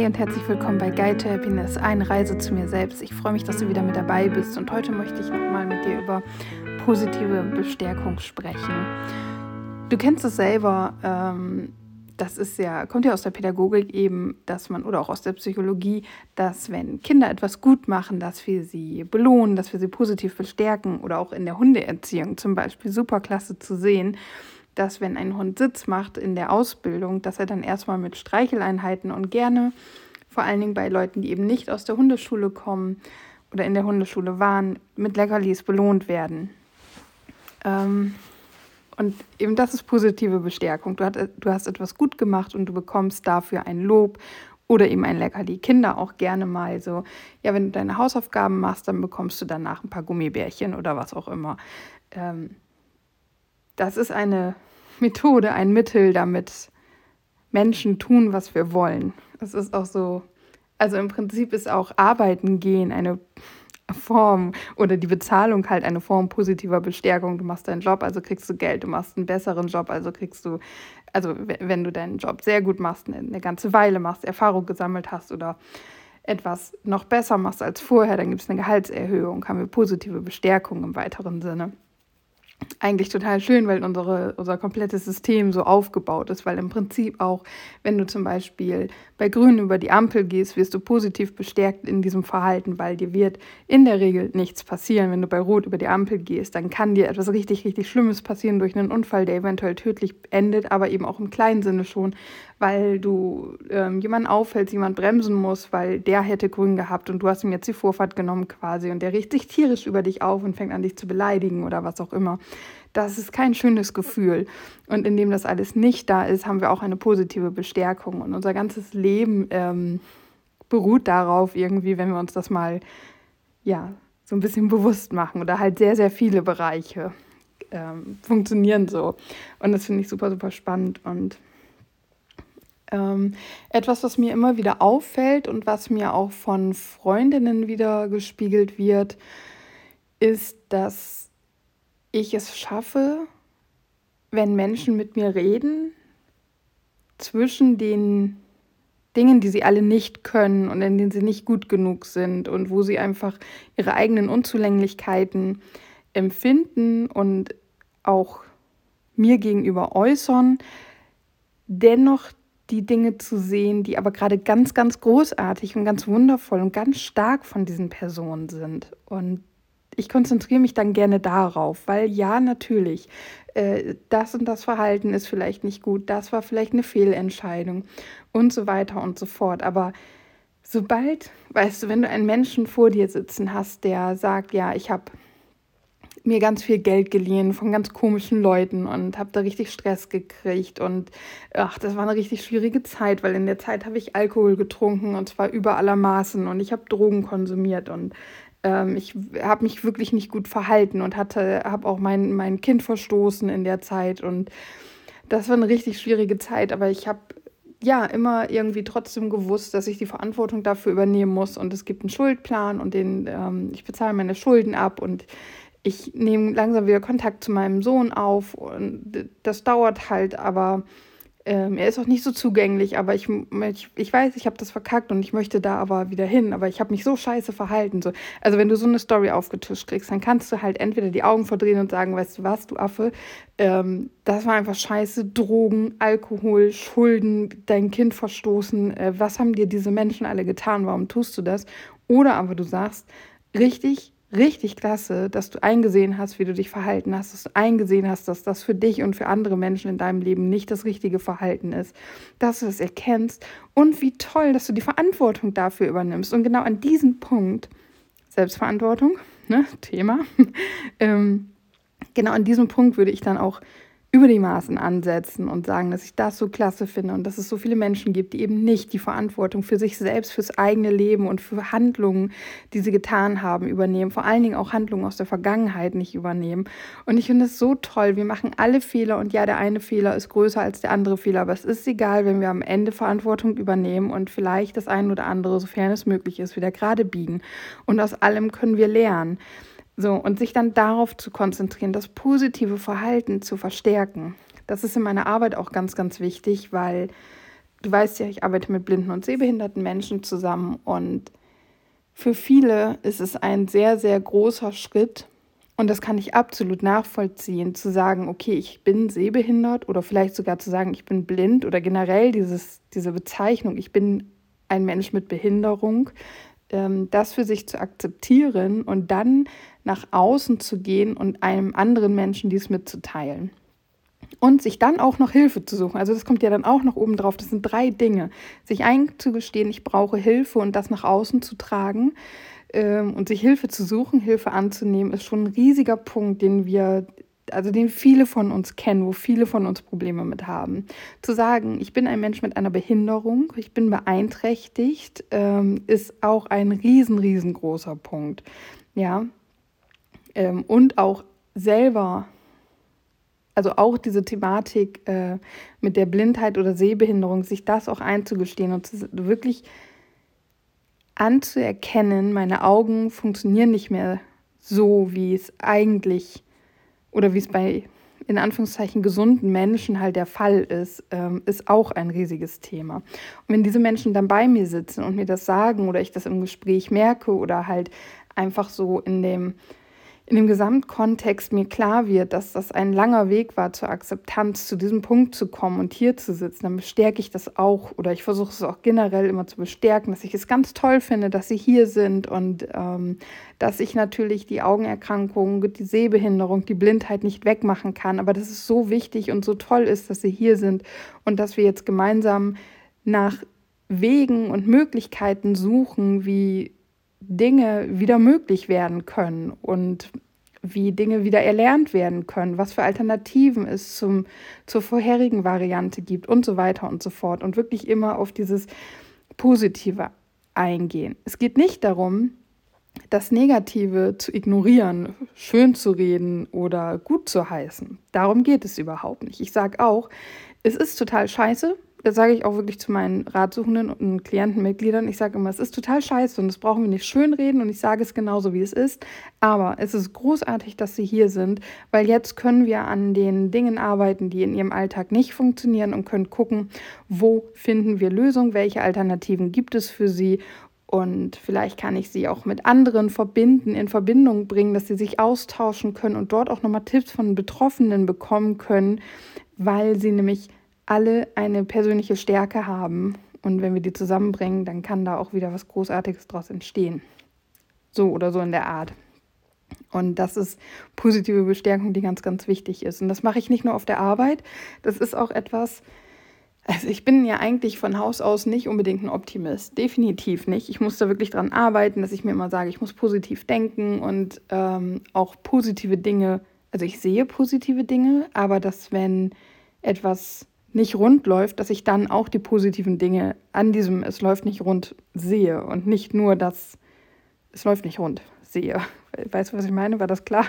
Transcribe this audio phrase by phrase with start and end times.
[0.00, 3.02] Hi und herzlich willkommen bei Guide to Happiness, eine Reise zu mir selbst.
[3.02, 5.84] Ich freue mich, dass du wieder mit dabei bist und heute möchte ich nochmal mit
[5.84, 6.22] dir über
[6.86, 8.86] positive Bestärkung sprechen.
[9.90, 11.74] Du kennst es selber, ähm,
[12.16, 15.34] das ist ja, kommt ja aus der Pädagogik eben, dass man, oder auch aus der
[15.34, 16.04] Psychologie,
[16.34, 21.00] dass wenn Kinder etwas gut machen, dass wir sie belohnen, dass wir sie positiv bestärken
[21.00, 24.16] oder auch in der Hundeerziehung zum Beispiel super klasse zu sehen
[24.74, 29.10] dass wenn ein Hund Sitz macht in der Ausbildung, dass er dann erstmal mit Streicheleinheiten
[29.10, 29.72] und gerne,
[30.28, 33.00] vor allen Dingen bei Leuten, die eben nicht aus der Hundeschule kommen
[33.52, 36.50] oder in der Hundeschule waren, mit Leckerlis belohnt werden.
[37.64, 38.14] Ähm,
[38.96, 40.94] und eben das ist positive Bestärkung.
[40.96, 44.18] Du, hat, du hast etwas gut gemacht und du bekommst dafür ein Lob
[44.66, 45.58] oder eben ein Leckerli.
[45.58, 47.04] Kinder auch gerne mal so,
[47.42, 51.12] ja, wenn du deine Hausaufgaben machst, dann bekommst du danach ein paar Gummibärchen oder was
[51.12, 51.56] auch immer.
[52.12, 52.50] Ähm,
[53.80, 54.54] das ist eine
[55.00, 56.70] Methode, ein Mittel, damit
[57.50, 59.14] Menschen tun, was wir wollen.
[59.40, 60.20] Es ist auch so,
[60.76, 63.18] also im Prinzip ist auch Arbeiten gehen eine
[63.90, 67.38] Form oder die Bezahlung halt eine Form positiver Bestärkung.
[67.38, 68.84] Du machst deinen Job, also kriegst du Geld.
[68.84, 70.58] Du machst einen besseren Job, also kriegst du,
[71.14, 75.32] also wenn du deinen Job sehr gut machst, eine ganze Weile machst, Erfahrung gesammelt hast
[75.32, 75.56] oder
[76.22, 80.84] etwas noch besser machst als vorher, dann gibt es eine Gehaltserhöhung, haben wir positive Bestärkung
[80.84, 81.72] im weiteren Sinne
[82.78, 87.44] eigentlich total schön, weil unsere, unser komplettes System so aufgebaut ist, weil im Prinzip auch,
[87.82, 92.00] wenn du zum Beispiel bei Grün über die Ampel gehst, wirst du positiv bestärkt in
[92.00, 95.10] diesem Verhalten, weil dir wird in der Regel nichts passieren.
[95.10, 98.22] Wenn du bei Rot über die Ampel gehst, dann kann dir etwas richtig, richtig Schlimmes
[98.22, 102.14] passieren durch einen Unfall, der eventuell tödlich endet, aber eben auch im kleinen Sinne schon,
[102.58, 107.28] weil du ähm, jemanden auffällst, jemand bremsen muss, weil der hätte grün gehabt und du
[107.28, 110.42] hast ihm jetzt die Vorfahrt genommen quasi und der riecht sich tierisch über dich auf
[110.44, 112.38] und fängt an dich zu beleidigen oder was auch immer.
[112.92, 114.46] Das ist kein schönes Gefühl.
[114.86, 118.20] Und indem das alles nicht da ist, haben wir auch eine positive Bestärkung.
[118.20, 120.00] Und unser ganzes Leben ähm,
[120.68, 122.80] beruht darauf irgendwie, wenn wir uns das mal
[123.62, 123.92] ja,
[124.24, 127.12] so ein bisschen bewusst machen oder halt sehr, sehr viele Bereiche
[127.70, 129.16] ähm, funktionieren so.
[129.58, 131.38] Und das finde ich super, super spannend und
[132.92, 133.34] ähm,
[133.68, 139.16] etwas, was mir immer wieder auffällt und was mir auch von Freundinnen wieder gespiegelt wird,
[140.18, 141.29] ist, dass
[142.12, 143.26] ich es schaffe,
[144.30, 145.92] wenn Menschen mit mir reden,
[147.18, 148.36] zwischen den
[149.16, 152.70] Dingen, die sie alle nicht können und in denen sie nicht gut genug sind und
[152.70, 153.38] wo sie einfach
[153.76, 155.60] ihre eigenen Unzulänglichkeiten
[156.12, 157.54] empfinden und
[158.02, 158.42] auch
[159.16, 160.58] mir gegenüber äußern,
[161.66, 162.30] dennoch
[162.70, 167.00] die Dinge zu sehen, die aber gerade ganz, ganz großartig und ganz wundervoll und ganz
[167.00, 168.92] stark von diesen Personen sind.
[169.06, 169.42] Und
[169.96, 173.08] ich konzentriere mich dann gerne darauf, weil ja, natürlich,
[173.54, 177.84] äh, das und das Verhalten ist vielleicht nicht gut, das war vielleicht eine Fehlentscheidung
[178.32, 179.62] und so weiter und so fort.
[179.62, 179.92] Aber
[180.62, 184.90] sobald, weißt du, wenn du einen Menschen vor dir sitzen hast, der sagt, ja, ich
[184.90, 185.04] habe
[186.24, 190.78] mir ganz viel Geld geliehen von ganz komischen Leuten und habe da richtig Stress gekriegt.
[190.78, 191.10] Und
[191.54, 195.14] ach, das war eine richtig schwierige Zeit, weil in der Zeit habe ich Alkohol getrunken
[195.14, 198.12] und zwar über aller Maßen und ich habe Drogen konsumiert und
[198.62, 202.82] ähm, ich habe mich wirklich nicht gut verhalten und hatte, habe auch mein, mein Kind
[202.82, 204.50] verstoßen in der Zeit und
[205.28, 207.20] das war eine richtig schwierige Zeit, aber ich habe
[207.82, 212.02] ja immer irgendwie trotzdem gewusst, dass ich die Verantwortung dafür übernehmen muss und es gibt
[212.02, 215.24] einen Schuldplan und den ähm, ich bezahle meine Schulden ab und
[215.82, 220.82] ich nehme langsam wieder Kontakt zu meinem Sohn auf und das dauert halt, aber
[221.46, 224.70] ähm, er ist auch nicht so zugänglich, aber ich, ich, ich weiß, ich habe das
[224.70, 228.02] verkackt und ich möchte da aber wieder hin, aber ich habe mich so scheiße verhalten.
[228.02, 228.12] So.
[228.42, 231.46] Also wenn du so eine Story aufgetischt kriegst, dann kannst du halt entweder die Augen
[231.46, 233.12] verdrehen und sagen, weißt du was, du Affe,
[233.56, 239.66] ähm, das war einfach scheiße, Drogen, Alkohol, Schulden, dein Kind verstoßen, äh, was haben dir
[239.66, 241.64] diese Menschen alle getan, warum tust du das?
[242.06, 243.08] Oder aber du sagst,
[243.56, 248.08] richtig, richtig klasse, dass du eingesehen hast, wie du dich verhalten hast, dass du eingesehen
[248.08, 251.18] hast, dass das für dich und für andere Menschen in deinem Leben nicht das richtige
[251.18, 251.94] Verhalten ist,
[252.38, 253.44] dass du das erkennst
[253.74, 256.32] und wie toll, dass du die Verantwortung dafür übernimmst.
[256.32, 257.68] Und genau an diesem Punkt,
[258.28, 259.18] Selbstverantwortung,
[259.48, 260.20] ne, Thema,
[261.00, 261.50] ähm,
[262.14, 263.60] genau an diesem Punkt würde ich dann auch
[264.12, 267.48] über die Maßen ansetzen und sagen, dass ich das so klasse finde und dass es
[267.48, 271.28] so viele Menschen gibt, die eben nicht die Verantwortung für sich selbst, fürs eigene Leben
[271.28, 272.32] und für Handlungen,
[272.72, 274.10] die sie getan haben, übernehmen.
[274.10, 276.64] Vor allen Dingen auch Handlungen aus der Vergangenheit nicht übernehmen.
[277.06, 278.16] Und ich finde es so toll.
[278.16, 281.42] Wir machen alle Fehler und ja, der eine Fehler ist größer als der andere Fehler,
[281.42, 285.26] aber es ist egal, wenn wir am Ende Verantwortung übernehmen und vielleicht das eine oder
[285.26, 287.42] andere, sofern es möglich ist, wieder gerade biegen.
[287.86, 289.38] Und aus allem können wir lernen.
[289.96, 294.34] So, und sich dann darauf zu konzentrieren, das positive Verhalten zu verstärken.
[294.66, 297.08] Das ist in meiner Arbeit auch ganz, ganz wichtig, weil
[297.82, 301.30] du weißt ja, ich arbeite mit blinden und sehbehinderten Menschen zusammen und
[302.12, 305.26] für viele ist es ein sehr, sehr großer Schritt
[305.80, 310.58] und das kann ich absolut nachvollziehen, zu sagen, okay, ich bin sehbehindert oder vielleicht sogar
[310.58, 314.30] zu sagen, ich bin blind oder generell dieses, diese Bezeichnung, ich bin
[314.68, 316.10] ein Mensch mit Behinderung,
[316.68, 319.48] ähm, das für sich zu akzeptieren und dann
[319.84, 323.50] nach außen zu gehen und einem anderen Menschen dies mitzuteilen
[324.38, 325.98] und sich dann auch noch Hilfe zu suchen.
[325.98, 327.36] Also das kommt ja dann auch noch oben drauf.
[327.36, 328.30] Das sind drei Dinge.
[328.64, 332.12] Sich einzugestehen, ich brauche Hilfe und das nach außen zu tragen
[332.72, 337.06] ähm, und sich Hilfe zu suchen, Hilfe anzunehmen, ist schon ein riesiger Punkt, den wir,
[337.50, 340.86] also den viele von uns kennen, wo viele von uns Probleme mit haben.
[341.22, 346.46] Zu sagen, ich bin ein Mensch mit einer Behinderung, ich bin beeinträchtigt, ähm, ist auch
[346.46, 348.42] ein riesen, riesengroßer Punkt.
[348.94, 349.26] Ja.
[350.34, 351.24] Ähm, und auch
[351.54, 352.26] selber
[353.54, 355.38] also auch diese Thematik äh,
[355.80, 359.64] mit der Blindheit oder Sehbehinderung, sich das auch einzugestehen und zu, wirklich
[361.14, 364.20] anzuerkennen, meine Augen funktionieren nicht mehr
[364.58, 366.42] so, wie es eigentlich
[367.10, 367.84] oder wie es bei
[368.26, 372.96] in Anführungszeichen gesunden Menschen halt der Fall ist, ähm, ist auch ein riesiges Thema.
[372.96, 376.26] Und wenn diese Menschen dann bei mir sitzen und mir das sagen oder ich das
[376.26, 377.90] im Gespräch merke oder halt
[378.36, 379.54] einfach so in dem
[380.30, 384.76] in dem Gesamtkontext mir klar wird, dass das ein langer Weg war zur Akzeptanz, zu
[384.76, 387.90] diesem Punkt zu kommen und hier zu sitzen, dann bestärke ich das auch.
[387.98, 391.30] Oder ich versuche es auch generell immer zu bestärken, dass ich es ganz toll finde,
[391.30, 393.18] dass sie hier sind und ähm,
[393.58, 398.68] dass ich natürlich die Augenerkrankung, die Sehbehinderung, die Blindheit nicht wegmachen kann, aber dass es
[398.68, 400.84] so wichtig und so toll ist, dass sie hier sind
[401.24, 402.54] und dass wir jetzt gemeinsam
[403.02, 403.36] nach
[403.88, 406.70] Wegen und Möglichkeiten suchen, wie
[407.20, 410.10] Dinge wieder möglich werden können und
[410.62, 414.26] wie Dinge wieder erlernt werden können, was für Alternativen es zum,
[414.66, 417.42] zur vorherigen Variante gibt und so weiter und so fort.
[417.42, 418.66] Und wirklich immer auf dieses
[419.36, 420.10] Positive
[420.54, 421.16] eingehen.
[421.24, 422.32] Es geht nicht darum,
[423.08, 427.98] das Negative zu ignorieren, schön zu reden oder gut zu heißen.
[428.12, 429.40] Darum geht es überhaupt nicht.
[429.40, 430.10] Ich sage auch,
[430.62, 435.08] es ist total scheiße, das sage ich auch wirklich zu meinen Ratsuchenden und Klientenmitgliedern.
[435.08, 437.78] Ich sage immer, es ist total scheiße und das brauchen wir nicht schönreden und ich
[437.78, 439.04] sage es genauso, wie es ist.
[439.40, 441.60] Aber es ist großartig, dass sie hier sind,
[441.90, 446.04] weil jetzt können wir an den Dingen arbeiten, die in ihrem Alltag nicht funktionieren und
[446.04, 446.70] können gucken,
[447.08, 450.40] wo finden wir Lösungen, welche Alternativen gibt es für sie
[450.90, 455.20] und vielleicht kann ich sie auch mit anderen verbinden, in Verbindung bringen, dass sie sich
[455.20, 459.00] austauschen können und dort auch nochmal Tipps von Betroffenen bekommen können,
[459.56, 460.48] weil sie nämlich
[460.90, 463.14] alle eine persönliche Stärke haben.
[463.42, 467.00] Und wenn wir die zusammenbringen, dann kann da auch wieder was Großartiges draus entstehen.
[467.92, 468.92] So oder so in der Art.
[469.92, 470.58] Und das ist
[470.96, 473.02] positive Bestärkung, die ganz, ganz wichtig ist.
[473.02, 474.42] Und das mache ich nicht nur auf der Arbeit.
[474.82, 475.82] Das ist auch etwas,
[476.64, 479.78] also ich bin ja eigentlich von Haus aus nicht unbedingt ein Optimist.
[479.78, 480.68] Definitiv nicht.
[480.70, 484.00] Ich muss da wirklich dran arbeiten, dass ich mir immer sage, ich muss positiv denken
[484.00, 486.40] und ähm, auch positive Dinge,
[486.72, 489.30] also ich sehe positive Dinge, aber dass wenn
[489.82, 494.44] etwas nicht rund läuft, dass ich dann auch die positiven Dinge an diesem Es läuft
[494.44, 496.78] nicht rund sehe und nicht nur das
[497.52, 498.80] Es läuft nicht rund sehe.
[499.30, 500.00] Weißt du, was ich meine?
[500.00, 500.46] War das klar?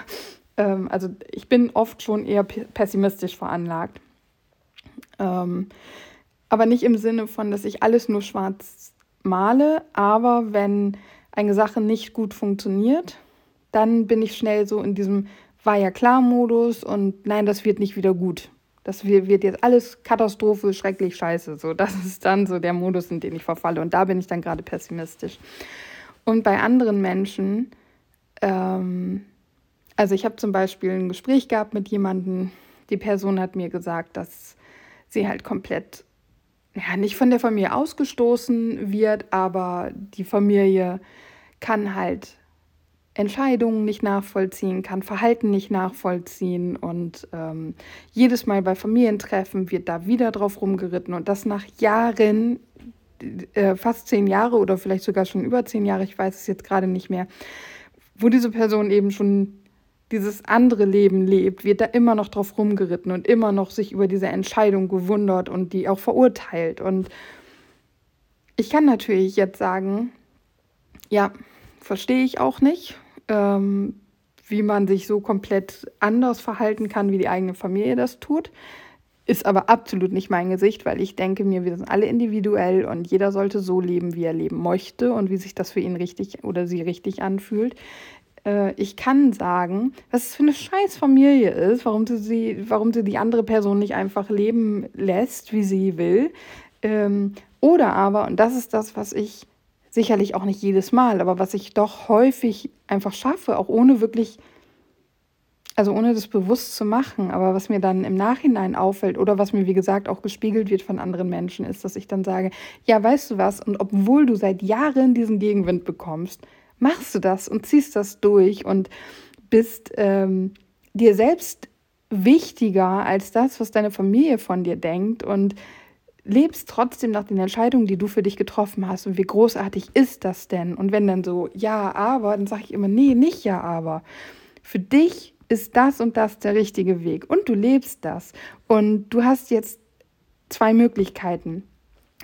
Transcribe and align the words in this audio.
Ähm, 0.58 0.88
also 0.92 1.10
ich 1.32 1.50
bin 1.50 1.72
oft 1.74 2.02
schon 2.02 2.26
eher 2.26 2.44
pessimistisch 2.44 3.38
veranlagt. 3.38 4.00
Ähm, 5.20 5.70
aber 6.50 6.66
nicht 6.66 6.84
im 6.84 6.98
Sinne 6.98 7.28
von, 7.28 7.52
dass 7.52 7.66
ich 7.66 7.82
alles 7.82 8.10
nur 8.10 8.22
schwarz 8.22 8.94
male, 9.24 9.84
aber 9.94 10.52
wenn 10.52 10.98
eine 11.32 11.54
Sache 11.54 11.80
nicht 11.80 12.14
gut 12.14 12.34
funktioniert, 12.34 13.18
dann 13.72 14.08
bin 14.08 14.22
ich 14.22 14.36
schnell 14.36 14.68
so 14.68 14.82
in 14.82 14.96
diesem 14.96 15.28
war 15.64 15.78
ja 15.78 15.92
klar 15.92 16.22
Modus 16.22 16.84
und 16.84 17.26
nein, 17.26 17.46
das 17.46 17.66
wird 17.66 17.80
nicht 17.80 17.96
wieder 17.96 18.14
gut. 18.14 18.50
Das 18.84 19.06
wird 19.06 19.44
jetzt 19.44 19.64
alles 19.64 20.02
Katastrophe, 20.04 20.74
schrecklich, 20.74 21.16
scheiße. 21.16 21.58
So, 21.58 21.74
das 21.74 21.94
ist 22.04 22.26
dann 22.26 22.48
so 22.48 22.58
der 22.60 22.74
Modus, 22.74 23.12
in 23.12 23.20
den 23.20 23.36
ich 23.36 23.44
verfalle. 23.44 23.80
Und 23.82 23.94
da 23.94 24.06
bin 24.06 24.20
ich 24.20 24.28
dann 24.28 24.42
gerade 24.42 24.64
pessimistisch. 24.64 25.38
Und 26.26 26.44
bei 26.44 26.60
anderen 26.60 27.02
Menschen, 27.02 27.72
ähm, 28.42 29.26
also 29.96 30.16
ich 30.16 30.26
habe 30.26 30.36
zum 30.38 30.52
Beispiel 30.52 30.92
ein 30.92 31.10
Gespräch 31.10 31.48
gehabt 31.48 31.74
mit 31.74 31.90
jemandem, 31.90 32.52
die 32.90 32.98
Person 32.98 33.40
hat 33.40 33.56
mir 33.56 33.70
gesagt, 33.70 34.18
dass 34.18 34.56
sie 35.08 35.28
halt 35.28 35.44
komplett, 35.44 36.04
ja, 36.76 36.98
nicht 36.98 37.16
von 37.16 37.30
der 37.30 37.40
Familie 37.40 37.74
ausgestoßen 37.74 38.92
wird, 38.92 39.26
aber 39.32 39.92
die 39.94 40.24
Familie 40.24 41.00
kann 41.60 41.96
halt 41.96 42.38
Entscheidungen 43.14 43.84
nicht 43.84 44.04
nachvollziehen, 44.04 44.84
kann 44.84 45.04
Verhalten 45.04 45.50
nicht 45.50 45.70
nachvollziehen 45.70 46.78
und 46.78 47.28
ähm, 47.34 47.76
jedes 48.14 48.46
Mal 48.46 48.62
bei 48.62 48.74
Familientreffen 48.74 49.70
wird 49.70 49.90
da 49.90 50.06
wieder 50.06 50.32
drauf 50.32 50.62
rumgeritten 50.62 51.14
und 51.14 51.28
das 51.28 51.46
nach 51.46 51.66
Jahren, 51.80 52.60
äh, 53.54 53.76
fast 53.76 54.08
zehn 54.08 54.28
Jahre 54.28 54.58
oder 54.58 54.78
vielleicht 54.78 55.04
sogar 55.04 55.26
schon 55.26 55.44
über 55.44 55.66
zehn 55.66 55.86
Jahre, 55.86 56.04
ich 56.04 56.18
weiß 56.18 56.36
es 56.36 56.48
jetzt 56.48 56.64
gerade 56.64 56.88
nicht 56.88 57.10
mehr, 57.10 57.28
wo 58.16 58.30
diese 58.30 58.50
Person 58.50 58.92
eben 58.92 59.12
schon 59.12 59.62
dieses 60.12 60.46
andere 60.46 60.86
Leben 60.86 61.26
lebt, 61.26 61.64
wird 61.64 61.82
da 61.82 61.86
immer 61.86 62.16
noch 62.16 62.30
drauf 62.30 62.58
rumgeritten 62.58 63.12
und 63.12 63.28
immer 63.28 63.52
noch 63.52 63.72
sich 63.72 63.92
über 63.92 64.08
diese 64.08 64.28
Entscheidung 64.28 64.88
gewundert 64.88 65.50
und 65.50 65.74
die 65.74 65.88
auch 65.88 66.00
verurteilt. 66.00 66.82
Und 66.82 67.10
ich 68.58 68.70
kann 68.70 68.86
natürlich 68.86 69.36
jetzt 69.36 69.58
sagen, 69.58 70.12
ja, 71.10 71.32
verstehe 71.82 72.24
ich 72.24 72.40
auch 72.40 72.62
nicht, 72.62 72.98
ähm, 73.28 73.96
wie 74.48 74.64
man 74.64 74.88
sich 74.88 75.08
so 75.08 75.20
komplett 75.20 75.92
anders 76.00 76.40
verhalten 76.40 76.88
kann, 76.88 77.12
wie 77.12 77.18
die 77.18 77.30
eigene 77.30 77.54
Familie 77.54 77.96
das 77.96 78.20
tut. 78.20 78.52
Ist 79.26 79.46
aber 79.46 79.70
absolut 79.70 80.12
nicht 80.12 80.30
mein 80.30 80.50
Gesicht, 80.50 80.86
weil 80.86 81.00
ich 81.00 81.16
denke 81.16 81.44
mir, 81.44 81.64
wir 81.64 81.78
sind 81.78 81.90
alle 81.90 82.06
individuell 82.06 82.86
und 82.86 83.10
jeder 83.10 83.32
sollte 83.32 83.60
so 83.60 83.80
leben, 83.80 84.16
wie 84.16 84.24
er 84.24 84.34
leben 84.34 84.62
möchte 84.62 85.14
und 85.14 85.30
wie 85.30 85.38
sich 85.38 85.56
das 85.56 85.72
für 85.72 85.80
ihn 85.80 85.96
richtig 85.96 86.44
oder 86.44 86.68
sie 86.68 86.82
richtig 86.82 87.22
anfühlt. 87.22 87.76
Äh, 88.46 88.74
ich 88.74 88.96
kann 88.96 89.32
sagen, 89.32 89.94
was 90.10 90.28
es 90.28 90.36
für 90.36 90.44
eine 90.44 90.54
scheiß 90.54 90.98
Familie 90.98 91.52
ist, 91.52 91.86
warum 91.86 92.08
sie, 92.08 92.18
sie, 92.18 92.66
warum 92.68 92.94
sie 92.94 93.04
die 93.04 93.18
andere 93.18 93.44
Person 93.44 93.80
nicht 93.80 93.96
einfach 93.96 94.30
leben 94.30 94.88
lässt, 94.94 95.54
wie 95.54 95.64
sie 95.64 95.98
will. 95.98 96.32
Ähm, 96.82 97.34
oder 97.60 97.94
aber, 97.94 98.28
und 98.28 98.40
das 98.40 98.58
ist 98.58 98.74
das, 98.74 98.96
was 98.98 99.14
ich 99.14 99.48
sicherlich 99.92 100.34
auch 100.36 100.46
nicht 100.46 100.62
jedes 100.62 100.92
Mal, 100.92 101.22
aber 101.22 101.38
was 101.38 101.54
ich 101.54 101.74
doch 101.74 102.10
häufig 102.10 102.72
einfach 102.88 103.14
schaffe, 103.14 103.58
auch 103.58 103.68
ohne 103.68 104.02
wirklich, 104.02 104.40
also 105.76 105.92
ohne 105.94 106.14
das 106.14 106.28
bewusst 106.28 106.76
zu 106.76 106.86
machen, 106.86 107.30
aber 107.30 107.54
was 107.54 107.70
mir 107.70 107.80
dann 107.80 108.06
im 108.06 108.16
Nachhinein 108.16 108.76
auffällt 108.76 109.18
oder 109.18 109.38
was 109.38 109.52
mir, 109.52 109.68
wie 109.68 109.74
gesagt, 109.74 110.08
auch 110.08 110.22
gespiegelt 110.22 110.70
wird 110.70 110.82
von 110.82 110.98
anderen 110.98 111.30
Menschen, 111.30 111.66
ist, 111.66 111.84
dass 111.84 111.98
ich 111.98 112.08
dann 112.08 112.24
sage, 112.24 112.52
ja, 112.86 113.04
weißt 113.04 113.32
du 113.32 113.38
was, 113.38 113.60
und 113.60 113.80
obwohl 113.80 114.26
du 114.26 114.36
seit 114.36 114.64
Jahren 114.64 115.14
diesen 115.14 115.40
Gegenwind 115.40 115.84
bekommst, 115.84 116.42
machst 116.80 117.14
du 117.14 117.20
das 117.20 117.50
und 117.50 117.66
ziehst 117.66 117.96
das 117.96 118.22
durch 118.22 118.66
und 118.66 118.90
bist 119.50 119.92
ähm, 119.98 120.54
dir 120.94 121.16
selbst 121.16 121.68
wichtiger 122.10 123.06
als 123.06 123.32
das, 123.32 123.60
was 123.60 123.72
deine 123.72 123.92
Familie 123.92 124.38
von 124.38 124.64
dir 124.64 124.76
denkt. 124.76 125.24
Und 125.24 125.56
lebst 126.24 126.70
trotzdem 126.70 127.12
nach 127.12 127.24
den 127.24 127.38
Entscheidungen, 127.38 127.88
die 127.88 127.98
du 127.98 128.08
für 128.08 128.24
dich 128.24 128.38
getroffen 128.38 128.88
hast. 128.88 129.08
Und 129.08 129.18
wie 129.18 129.24
großartig 129.24 129.90
ist 129.94 130.24
das 130.24 130.48
denn? 130.48 130.76
Und 130.76 130.92
wenn 130.92 131.08
dann 131.08 131.24
so, 131.24 131.50
ja, 131.54 131.94
aber, 131.96 132.38
dann 132.38 132.48
sage 132.48 132.64
ich 132.66 132.74
immer, 132.74 132.88
nee, 132.88 133.16
nicht 133.16 133.44
ja, 133.44 133.62
aber. 133.62 134.04
Für 134.62 134.80
dich 134.80 135.34
ist 135.50 135.76
das 135.76 136.00
und 136.00 136.18
das 136.18 136.40
der 136.40 136.56
richtige 136.56 137.04
Weg. 137.04 137.30
Und 137.30 137.50
du 137.50 137.54
lebst 137.54 138.06
das. 138.06 138.34
Und 138.68 139.10
du 139.10 139.24
hast 139.24 139.52
jetzt 139.52 139.80
zwei 140.50 140.74
Möglichkeiten 140.74 141.64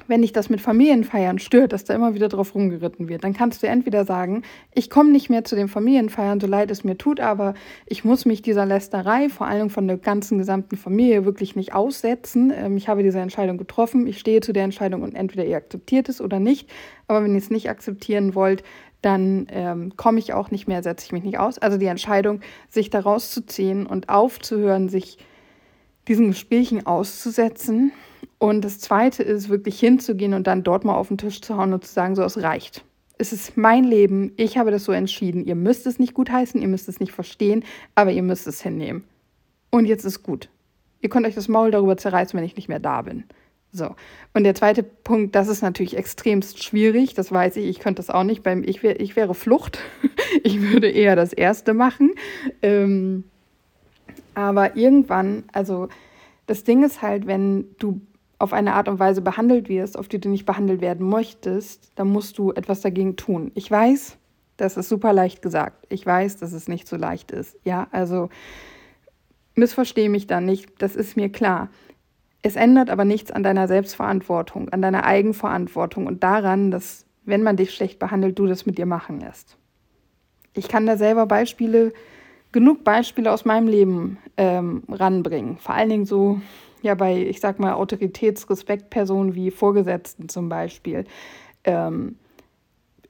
wenn 0.08 0.22
dich 0.22 0.34
das 0.34 0.50
mit 0.50 0.62
Familienfeiern 0.62 1.40
stört, 1.40 1.74
dass 1.74 1.84
da 1.84 1.94
immer 1.94 2.14
wieder 2.14 2.30
drauf 2.30 2.56
rumgeritten 2.56 3.10
wird, 3.10 3.24
dann 3.24 3.34
kannst 3.34 3.62
du 3.62 3.68
entweder 3.68 4.06
sagen, 4.06 4.44
ich 4.74 4.90
komme 4.90 5.12
nicht 5.12 5.30
mehr 5.30 5.44
zu 5.44 5.56
den 5.56 5.68
Familienfeiern, 5.68 6.40
so 6.40 6.48
leid 6.48 6.72
es 6.72 6.84
mir 6.84 6.98
tut, 6.98 7.20
aber 7.20 7.54
ich 7.86 8.04
muss 8.04 8.26
mich 8.26 8.42
dieser 8.42 8.66
Lästerei, 8.66 9.30
vor 9.30 9.48
allem 9.48 9.70
von 9.70 9.88
der 9.88 9.98
ganzen 9.98 10.38
gesamten 10.38 10.78
Familie, 10.78 11.26
wirklich 11.26 11.56
nicht 11.56 11.74
aussetzen. 11.74 12.52
Ähm, 12.56 12.78
ich 12.78 12.88
habe 12.88 13.04
diese 13.04 13.20
Entscheidung 13.20 13.58
getroffen, 13.58 14.08
ich 14.08 14.20
stehe 14.20 14.42
zu 14.42 14.54
der 14.54 14.64
Entscheidung 14.64 15.02
und 15.02 15.16
entweder 15.16 15.46
ihr 15.46 15.58
akzeptiert 15.58 16.10
es 16.10 16.22
oder 16.22 16.40
nicht. 16.40 16.70
Aber 17.08 17.24
wenn 17.24 17.32
ihr 17.32 17.38
es 17.38 17.50
nicht 17.50 17.70
akzeptieren 17.70 18.36
wollt, 18.36 18.64
dann 19.02 19.48
ähm, 19.52 19.96
komme 19.96 20.20
ich 20.20 20.34
auch 20.34 20.52
nicht 20.52 20.68
mehr, 20.68 20.82
setze 20.84 21.06
ich 21.06 21.12
mich 21.12 21.24
nicht 21.24 21.40
aus. 21.40 21.60
Also 21.60 21.78
die 21.78 21.86
Entscheidung, 21.86 22.42
sich 22.68 22.90
da 22.90 23.00
rauszuziehen 23.00 23.86
und 23.86 24.10
aufzuhören, 24.10 24.90
sich 24.90 25.18
diesen 26.08 26.28
Gesprächen 26.28 26.86
auszusetzen, 26.86 27.92
und 28.40 28.64
das 28.64 28.80
Zweite 28.80 29.24
ist 29.24 29.50
wirklich 29.50 29.80
hinzugehen 29.80 30.34
und 30.34 30.48
dann 30.48 30.64
dort 30.64 30.86
mal 30.86 30.96
auf 30.96 31.08
den 31.08 31.18
Tisch 31.18 31.42
zu 31.42 31.58
hauen 31.58 31.74
und 31.74 31.84
zu 31.86 31.92
sagen, 31.92 32.16
so, 32.16 32.24
es 32.24 32.42
reicht. 32.42 32.84
Es 33.18 33.34
ist 33.34 33.58
mein 33.58 33.84
Leben, 33.84 34.34
ich 34.38 34.60
habe 34.60 34.70
das 34.70 34.84
so 34.84 34.92
entschieden. 34.92 35.44
Ihr 35.46 35.56
müsst 35.56 35.88
es 35.88 35.98
nicht 35.98 36.14
gutheißen, 36.14 36.62
ihr 36.62 36.68
müsst 36.68 36.88
es 36.88 37.00
nicht 37.00 37.12
verstehen, 37.12 37.64
aber 37.96 38.12
ihr 38.12 38.22
müsst 38.22 38.46
es 38.46 38.62
hinnehmen. 38.62 39.04
Und 39.72 39.86
jetzt 39.86 40.06
ist 40.06 40.22
gut. 40.22 40.50
Ihr 41.02 41.10
könnt 41.10 41.26
euch 41.26 41.34
das 41.36 41.48
Maul 41.48 41.72
darüber 41.72 41.98
zerreißen, 41.98 42.38
wenn 42.38 42.46
ich 42.46 42.56
nicht 42.56 42.70
mehr 42.70 42.80
da 42.80 43.02
bin. 43.02 43.24
So. 43.72 43.96
Und 44.34 44.44
der 44.44 44.56
zweite 44.56 44.84
Punkt, 44.84 45.36
das 45.36 45.48
ist 45.48 45.62
natürlich 45.62 45.98
extremst 45.98 46.64
schwierig, 46.64 47.16
das 47.16 47.32
weiß 47.32 47.58
ich, 47.58 47.66
ich 47.66 47.80
könnte 47.80 48.00
das 48.00 48.10
auch 48.10 48.24
nicht. 48.24 48.44
Beim, 48.44 48.64
ich, 48.64 48.84
wär, 48.84 49.00
ich 49.00 49.16
wäre 49.16 49.34
Flucht. 49.34 49.80
ich 50.44 50.62
würde 50.62 50.90
eher 50.90 51.16
das 51.16 51.34
erste 51.34 51.74
machen. 51.74 52.14
Ähm, 52.62 53.24
aber 54.38 54.76
irgendwann, 54.76 55.46
also 55.52 55.88
das 56.46 56.64
Ding 56.64 56.84
ist 56.84 57.02
halt, 57.02 57.26
wenn 57.26 57.76
du 57.80 58.02
auf 58.38 58.54
eine 58.54 58.76
Art 58.76 58.88
und 58.88 59.00
Weise 59.00 59.24
behandelt 59.24 59.68
wirst, 59.68 59.98
auf 59.98 60.08
die 60.08 60.22
du 60.22 60.30
nicht 60.30 60.46
behandelt 60.46 60.80
werden 60.80 61.10
möchtest, 61.10 61.92
dann 61.96 62.10
musst 62.10 62.38
du 62.38 62.52
etwas 62.52 62.82
dagegen 62.82 63.16
tun. 63.16 63.52
Ich 63.56 63.72
weiß, 63.72 64.16
das 64.58 64.78
ist 64.78 64.90
super 64.90 65.12
leicht 65.12 65.42
gesagt. 65.42 65.88
Ich 65.90 66.06
weiß, 66.06 66.38
dass 66.38 66.54
es 66.54 66.68
nicht 66.68 66.88
so 66.88 66.98
leicht 66.98 67.32
ist. 67.32 67.58
Ja, 67.64 67.88
also 67.90 68.30
missverstehe 69.56 70.08
mich 70.08 70.28
da 70.28 70.40
nicht, 70.40 70.84
das 70.84 70.96
ist 70.96 71.18
mir 71.18 71.32
klar. 71.32 71.70
Es 72.44 72.56
ändert 72.56 72.92
aber 72.92 73.06
nichts 73.06 73.32
an 73.32 73.42
deiner 73.42 73.68
Selbstverantwortung, 73.68 74.70
an 74.70 74.84
deiner 74.84 75.04
Eigenverantwortung 75.04 76.06
und 76.06 76.22
daran, 76.22 76.70
dass, 76.70 77.08
wenn 77.26 77.42
man 77.42 77.58
dich 77.58 77.74
schlecht 77.74 77.98
behandelt, 77.98 78.38
du 78.38 78.46
das 78.46 78.68
mit 78.68 78.78
dir 78.78 78.86
machen 78.86 79.20
lässt. 79.20 79.58
Ich 80.54 80.68
kann 80.68 80.86
da 80.86 80.96
selber 80.96 81.26
Beispiele, 81.26 81.92
genug 82.52 82.84
Beispiele 82.84 83.32
aus 83.32 83.46
meinem 83.46 83.68
Leben 83.68 84.18
ähm, 84.38 84.84
ranbringen. 84.90 85.58
Vor 85.58 85.76
allen 85.76 85.90
Dingen 85.90 86.06
so 86.06 86.42
ja 86.82 86.96
bei, 86.96 87.22
ich 87.22 87.40
sag 87.40 87.60
mal, 87.60 87.74
Autoritätsrespektpersonen 87.74 89.36
wie 89.36 89.52
Vorgesetzten 89.52 90.30
zum 90.30 90.50
Beispiel, 90.50 91.06
ähm, 91.64 92.18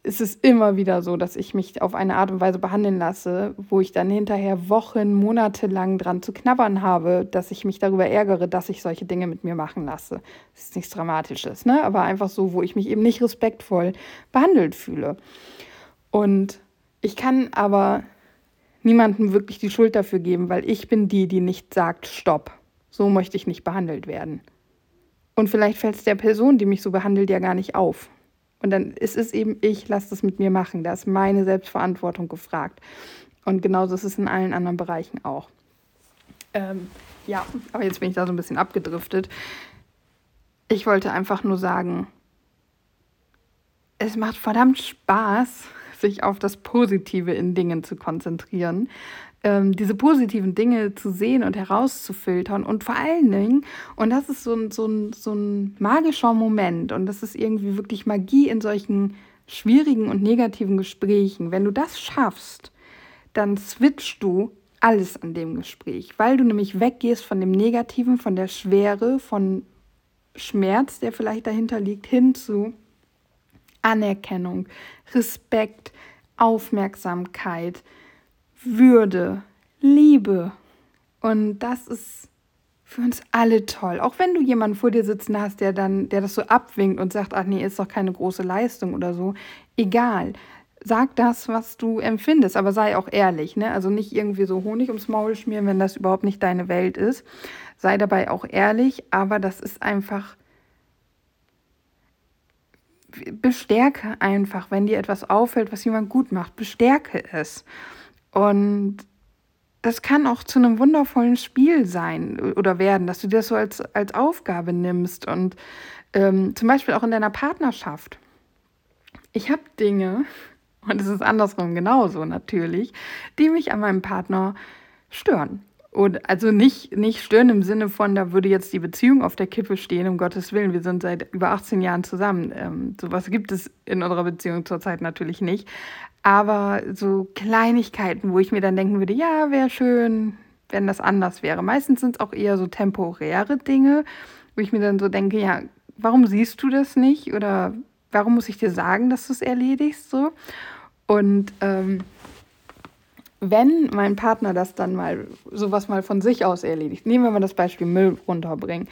ist 0.03 0.21
es 0.21 0.35
immer 0.35 0.77
wieder 0.77 1.01
so, 1.01 1.17
dass 1.17 1.35
ich 1.35 1.53
mich 1.53 1.81
auf 1.81 1.93
eine 1.93 2.15
Art 2.15 2.31
und 2.31 2.39
Weise 2.39 2.59
behandeln 2.59 2.97
lasse, 2.97 3.55
wo 3.57 3.81
ich 3.81 3.91
dann 3.91 4.09
hinterher 4.09 4.69
Wochen, 4.69 5.13
Monate 5.13 5.67
lang 5.67 5.97
dran 5.97 6.21
zu 6.21 6.31
knabbern 6.31 6.81
habe, 6.81 7.27
dass 7.29 7.51
ich 7.51 7.65
mich 7.65 7.79
darüber 7.79 8.07
ärgere, 8.07 8.47
dass 8.47 8.69
ich 8.69 8.81
solche 8.81 9.03
Dinge 9.03 9.27
mit 9.27 9.43
mir 9.43 9.55
machen 9.55 9.85
lasse. 9.85 10.21
Das 10.55 10.65
ist 10.65 10.75
nichts 10.77 10.91
Dramatisches, 10.91 11.65
ne? 11.65 11.83
aber 11.83 12.03
einfach 12.03 12.29
so, 12.29 12.53
wo 12.53 12.61
ich 12.61 12.75
mich 12.75 12.87
eben 12.87 13.01
nicht 13.01 13.21
respektvoll 13.21 13.91
behandelt 14.31 14.75
fühle. 14.75 15.17
Und 16.09 16.61
ich 17.01 17.17
kann 17.17 17.49
aber 17.51 18.03
niemandem 18.87 19.33
wirklich 19.33 19.59
die 19.59 19.69
Schuld 19.69 19.95
dafür 19.95 20.19
geben, 20.19 20.49
weil 20.49 20.67
ich 20.67 20.87
bin 20.87 21.07
die, 21.07 21.27
die 21.27 21.41
nicht 21.41 21.73
sagt, 21.73 22.07
stopp. 22.07 22.51
So 22.89 23.09
möchte 23.09 23.37
ich 23.37 23.45
nicht 23.45 23.63
behandelt 23.63 24.07
werden. 24.07 24.41
Und 25.35 25.49
vielleicht 25.49 25.77
fällt 25.77 25.95
es 25.95 26.03
der 26.03 26.15
Person, 26.15 26.57
die 26.57 26.65
mich 26.65 26.81
so 26.81 26.89
behandelt, 26.89 27.29
ja 27.29 27.37
gar 27.37 27.53
nicht 27.53 27.75
auf. 27.75 28.09
Und 28.59 28.71
dann 28.71 28.91
ist 28.91 29.17
es 29.17 29.33
eben 29.33 29.57
ich, 29.61 29.87
lass 29.87 30.09
das 30.09 30.23
mit 30.23 30.39
mir 30.39 30.49
machen. 30.49 30.83
Da 30.83 30.93
ist 30.93 31.05
meine 31.05 31.43
Selbstverantwortung 31.43 32.27
gefragt. 32.27 32.79
Und 33.45 33.61
genauso 33.61 33.93
ist 33.93 34.03
es 34.03 34.17
in 34.17 34.27
allen 34.27 34.53
anderen 34.53 34.77
Bereichen 34.77 35.23
auch. 35.23 35.49
Ähm, 36.53 36.89
ja, 37.27 37.45
aber 37.73 37.83
jetzt 37.83 37.99
bin 37.99 38.09
ich 38.09 38.15
da 38.15 38.25
so 38.25 38.33
ein 38.33 38.37
bisschen 38.37 38.57
abgedriftet. 38.57 39.29
Ich 40.69 40.87
wollte 40.87 41.11
einfach 41.11 41.43
nur 41.43 41.57
sagen, 41.57 42.07
es 43.99 44.15
macht 44.15 44.37
verdammt 44.37 44.79
Spaß, 44.79 45.65
sich 45.99 46.23
auf 46.23 46.39
das 46.39 46.57
Positive 46.57 47.33
in 47.33 47.55
Dingen 47.55 47.83
zu 47.83 47.95
konzentrieren. 47.95 48.89
Ähm, 49.43 49.73
diese 49.73 49.95
positiven 49.95 50.55
Dinge 50.55 50.95
zu 50.95 51.11
sehen 51.11 51.43
und 51.43 51.55
herauszufiltern 51.55 52.63
und 52.63 52.83
vor 52.83 52.95
allen 52.95 53.31
Dingen, 53.31 53.65
und 53.95 54.09
das 54.09 54.29
ist 54.29 54.43
so 54.43 54.53
ein, 54.53 54.71
so, 54.71 54.87
ein, 54.87 55.13
so 55.13 55.33
ein 55.33 55.75
magischer 55.79 56.33
Moment 56.33 56.91
und 56.91 57.05
das 57.05 57.21
ist 57.21 57.35
irgendwie 57.35 57.77
wirklich 57.77 58.05
Magie 58.05 58.49
in 58.49 58.61
solchen 58.61 59.15
schwierigen 59.47 60.09
und 60.09 60.23
negativen 60.23 60.77
Gesprächen, 60.77 61.51
wenn 61.51 61.63
du 61.63 61.71
das 61.71 61.99
schaffst, 61.99 62.71
dann 63.33 63.57
switchst 63.57 64.21
du 64.21 64.51
alles 64.79 65.21
an 65.21 65.33
dem 65.33 65.55
Gespräch, 65.55 66.13
weil 66.17 66.37
du 66.37 66.43
nämlich 66.43 66.79
weggehst 66.79 67.23
von 67.23 67.39
dem 67.39 67.51
Negativen, 67.51 68.17
von 68.17 68.35
der 68.35 68.47
Schwere, 68.47 69.19
von 69.19 69.63
Schmerz, 70.35 70.99
der 70.99 71.11
vielleicht 71.11 71.47
dahinter 71.47 71.79
liegt, 71.79 72.05
hin 72.05 72.35
zu 72.35 72.73
Anerkennung, 73.87 74.67
Respekt, 75.13 75.93
Aufmerksamkeit, 76.35 77.83
würde, 78.63 79.43
Liebe. 79.79 80.51
Und 81.21 81.59
das 81.59 81.87
ist 81.87 82.29
für 82.83 83.01
uns 83.01 83.21
alle 83.31 83.65
toll. 83.65 83.99
Auch 84.01 84.19
wenn 84.19 84.33
du 84.33 84.41
jemanden 84.41 84.75
vor 84.75 84.91
dir 84.91 85.05
sitzen 85.05 85.39
hast, 85.39 85.61
der 85.61 85.71
dann, 85.71 86.09
der 86.09 86.21
das 86.21 86.35
so 86.35 86.41
abwinkt 86.43 86.99
und 86.99 87.13
sagt, 87.13 87.33
ach 87.33 87.45
nee, 87.45 87.63
ist 87.63 87.79
doch 87.79 87.87
keine 87.87 88.11
große 88.11 88.43
Leistung 88.43 88.93
oder 88.93 89.13
so. 89.13 89.33
Egal. 89.77 90.33
Sag 90.83 91.15
das, 91.15 91.47
was 91.47 91.77
du 91.77 91.99
empfindest, 91.99 92.55
aber 92.55 92.71
sei 92.71 92.97
auch 92.97 93.07
ehrlich, 93.11 93.55
ne? 93.57 93.71
Also 93.71 93.89
nicht 93.89 94.13
irgendwie 94.13 94.45
so 94.45 94.63
Honig 94.63 94.89
ums 94.89 95.07
Maul 95.07 95.35
schmieren, 95.35 95.65
wenn 95.65 95.79
das 95.79 95.95
überhaupt 95.97 96.23
nicht 96.23 96.43
deine 96.43 96.67
Welt 96.67 96.97
ist. 96.97 97.25
Sei 97.77 97.97
dabei 97.97 98.29
auch 98.29 98.45
ehrlich, 98.47 99.03
aber 99.11 99.39
das 99.39 99.59
ist 99.59 99.81
einfach 99.81 100.35
bestärke 103.31 104.15
einfach, 104.19 104.71
wenn 104.71 104.87
dir 104.87 104.97
etwas 104.97 105.29
auffällt, 105.29 105.71
was 105.71 105.83
jemand 105.83 106.09
gut 106.09 106.31
macht, 106.31 106.55
bestärke 106.55 107.23
es. 107.31 107.65
Und 108.31 108.97
das 109.81 110.01
kann 110.01 110.27
auch 110.27 110.43
zu 110.43 110.59
einem 110.59 110.79
wundervollen 110.79 111.37
Spiel 111.37 111.85
sein 111.85 112.53
oder 112.55 112.79
werden, 112.79 113.07
dass 113.07 113.21
du 113.21 113.27
das 113.27 113.47
so 113.47 113.55
als, 113.55 113.81
als 113.95 114.13
Aufgabe 114.13 114.73
nimmst 114.73 115.27
und 115.27 115.55
ähm, 116.13 116.55
zum 116.55 116.67
Beispiel 116.67 116.93
auch 116.93 117.03
in 117.03 117.11
deiner 117.11 117.29
Partnerschaft. 117.29 118.17
Ich 119.33 119.49
habe 119.49 119.61
Dinge, 119.79 120.25
und 120.81 120.99
es 120.99 121.07
ist 121.07 121.21
andersrum 121.21 121.75
genauso 121.75 122.25
natürlich, 122.25 122.93
die 123.37 123.49
mich 123.49 123.71
an 123.71 123.79
meinem 123.79 124.01
Partner 124.01 124.55
stören. 125.09 125.61
Und 125.97 126.29
also 126.29 126.51
nicht, 126.51 126.95
nicht 126.95 127.23
stören 127.23 127.49
im 127.49 127.63
Sinne 127.63 127.89
von, 127.89 128.13
da 128.13 128.31
würde 128.31 128.47
jetzt 128.49 128.71
die 128.71 128.77
Beziehung 128.77 129.23
auf 129.23 129.35
der 129.35 129.47
Kippe 129.47 129.77
stehen, 129.77 130.07
um 130.07 130.19
Gottes 130.19 130.53
Willen. 130.53 130.71
Wir 130.71 130.83
sind 130.83 131.01
seit 131.01 131.33
über 131.33 131.49
18 131.49 131.81
Jahren 131.81 132.03
zusammen. 132.03 132.53
Ähm, 132.55 132.95
sowas 133.01 133.31
gibt 133.31 133.51
es 133.51 133.71
in 133.85 134.03
unserer 134.03 134.23
Beziehung 134.23 134.63
zurzeit 134.63 135.01
natürlich 135.01 135.41
nicht. 135.41 135.67
Aber 136.21 136.83
so 136.93 137.27
Kleinigkeiten, 137.33 138.31
wo 138.31 138.37
ich 138.37 138.51
mir 138.51 138.61
dann 138.61 138.75
denken 138.75 138.99
würde, 138.99 139.13
ja, 139.13 139.49
wäre 139.49 139.71
schön, 139.71 140.37
wenn 140.69 140.85
das 140.85 141.01
anders 141.01 141.41
wäre. 141.41 141.63
Meistens 141.63 142.01
sind 142.01 142.17
es 142.17 142.19
auch 142.19 142.31
eher 142.31 142.59
so 142.59 142.67
temporäre 142.67 143.57
Dinge, 143.57 144.05
wo 144.55 144.61
ich 144.61 144.71
mir 144.71 144.81
dann 144.81 144.99
so 144.99 145.09
denke, 145.09 145.39
ja, 145.39 145.63
warum 145.97 146.27
siehst 146.27 146.61
du 146.61 146.69
das 146.69 146.95
nicht? 146.95 147.33
Oder 147.33 147.73
warum 148.11 148.35
muss 148.35 148.49
ich 148.49 148.59
dir 148.59 148.69
sagen, 148.69 149.09
dass 149.09 149.25
du 149.25 149.33
es 149.33 149.41
erledigst? 149.41 150.11
So. 150.11 150.29
Und 151.07 151.53
ähm, 151.61 152.01
wenn 153.39 153.89
mein 153.93 154.15
Partner 154.15 154.53
das 154.53 154.73
dann 154.73 154.95
mal 154.95 155.27
sowas 155.51 155.87
mal 155.87 156.01
von 156.01 156.21
sich 156.21 156.43
aus 156.43 156.63
erledigt, 156.63 157.05
nehmen 157.05 157.23
wir 157.23 157.31
mal 157.31 157.39
das 157.39 157.53
Beispiel 157.53 157.85
Müll 157.85 158.17
runterbringen. 158.27 158.87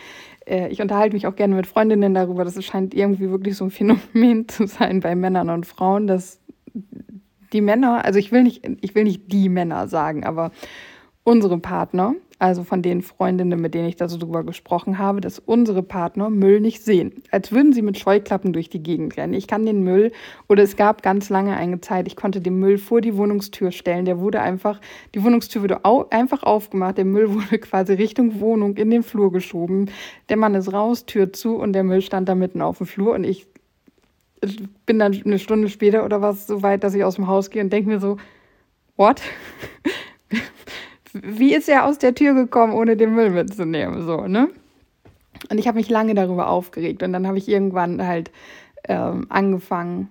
Äh, 0.46 0.70
ich 0.70 0.82
unterhalte 0.82 1.16
mich 1.16 1.28
auch 1.28 1.36
gerne 1.36 1.56
mit 1.56 1.68
Freundinnen 1.68 2.14
darüber, 2.14 2.44
dass 2.44 2.56
es 2.56 2.66
scheint 2.66 2.94
irgendwie 2.94 3.30
wirklich 3.30 3.58
so 3.58 3.66
ein 3.66 3.72
Phänomen 3.72 4.48
zu 4.48 4.68
sein 4.68 5.00
bei 5.00 5.16
Männern 5.16 5.50
und 5.50 5.66
Frauen, 5.66 6.08
dass 6.08 6.40
die 7.54 7.62
Männer, 7.62 8.06
also 8.06 8.20
ich 8.20 8.32
will 8.32 8.44
nicht, 8.44 8.68
ich 8.82 8.96
will 8.96 9.04
nicht 9.04 9.32
die 9.32 9.50
Männer 9.50 9.88
sagen, 9.88 10.26
aber 10.26 10.52
unsere 11.24 11.58
Partner 11.58 12.16
also 12.38 12.64
von 12.64 12.82
den 12.82 13.02
Freundinnen, 13.02 13.62
mit 13.62 13.74
denen 13.74 13.88
ich 13.88 13.96
da 13.96 14.10
so 14.10 14.18
drüber 14.18 14.44
gesprochen 14.44 14.98
habe, 14.98 15.22
dass 15.22 15.40
unsere 15.40 15.84
Partner 15.84 16.30
Müll 16.30 16.60
nicht 16.60 16.84
sehen. 16.84 17.24
Als 17.32 17.52
würden 17.52 17.72
sie 17.72 17.82
mit 17.82 17.98
Scheuklappen 17.98 18.52
durch 18.52 18.70
die 18.70 18.84
Gegend 18.84 19.16
rennen. 19.16 19.34
Ich 19.34 19.48
kann 19.48 19.66
den 19.66 19.84
Müll, 19.84 20.12
oder 20.50 20.64
es 20.64 20.76
gab 20.76 21.02
ganz 21.02 21.30
lange 21.30 21.56
eine 21.56 21.80
Zeit, 21.82 22.08
ich 22.08 22.16
konnte 22.16 22.42
den 22.42 22.60
Müll 22.60 22.78
vor 22.78 23.02
die 23.02 23.16
Wohnungstür 23.16 23.72
stellen. 23.72 24.06
Der 24.06 24.20
wurde 24.20 24.42
einfach, 24.42 24.82
die 25.14 25.24
Wohnungstür 25.24 25.62
wurde 25.62 25.86
au 25.86 26.08
einfach 26.10 26.44
aufgemacht, 26.44 26.98
der 26.98 27.06
Müll 27.06 27.34
wurde 27.34 27.60
quasi 27.60 27.94
Richtung 27.94 28.40
Wohnung 28.42 28.76
in 28.78 28.92
den 28.92 29.04
Flur 29.04 29.32
geschoben. 29.32 29.90
Der 30.30 30.38
Mann 30.38 30.56
ist 30.56 30.74
raus, 30.74 31.06
Tür 31.06 31.32
zu 31.32 31.56
und 31.56 31.74
der 31.74 31.84
Müll 31.84 32.02
stand 32.02 32.28
da 32.28 32.36
mitten 32.36 32.62
auf 32.62 32.80
dem 32.80 32.88
Flur 32.88 33.14
und 33.14 33.24
ich 33.24 33.48
bin 34.86 35.00
dann 35.00 35.20
eine 35.26 35.40
Stunde 35.40 35.70
später 35.70 36.06
oder 36.06 36.22
was 36.22 36.48
so 36.48 36.62
weit, 36.62 36.84
dass 36.84 36.94
ich 36.94 37.04
aus 37.04 37.16
dem 37.16 37.28
Haus 37.28 37.50
gehe 37.50 37.64
und 37.64 37.72
denke 37.72 37.90
mir 37.90 38.00
so, 38.00 38.18
what? 38.98 39.22
wie 41.24 41.54
ist 41.54 41.70
er 41.70 41.86
aus 41.86 41.98
der 41.98 42.16
Tür 42.16 42.34
gekommen, 42.34 42.74
ohne 42.74 42.98
den 42.98 43.14
Müll 43.16 43.30
mitzunehmen? 43.30 44.06
So, 44.06 44.28
ne? 44.28 44.50
Und 45.50 45.58
ich 45.58 45.68
habe 45.68 45.78
mich 45.78 45.90
lange 45.90 46.16
darüber 46.16 46.50
aufgeregt. 46.50 47.04
Und 47.04 47.14
dann 47.14 47.28
habe 47.28 47.38
ich 47.38 47.48
irgendwann 47.48 48.06
halt 48.06 48.32
ähm, 48.88 49.28
angefangen, 49.30 50.10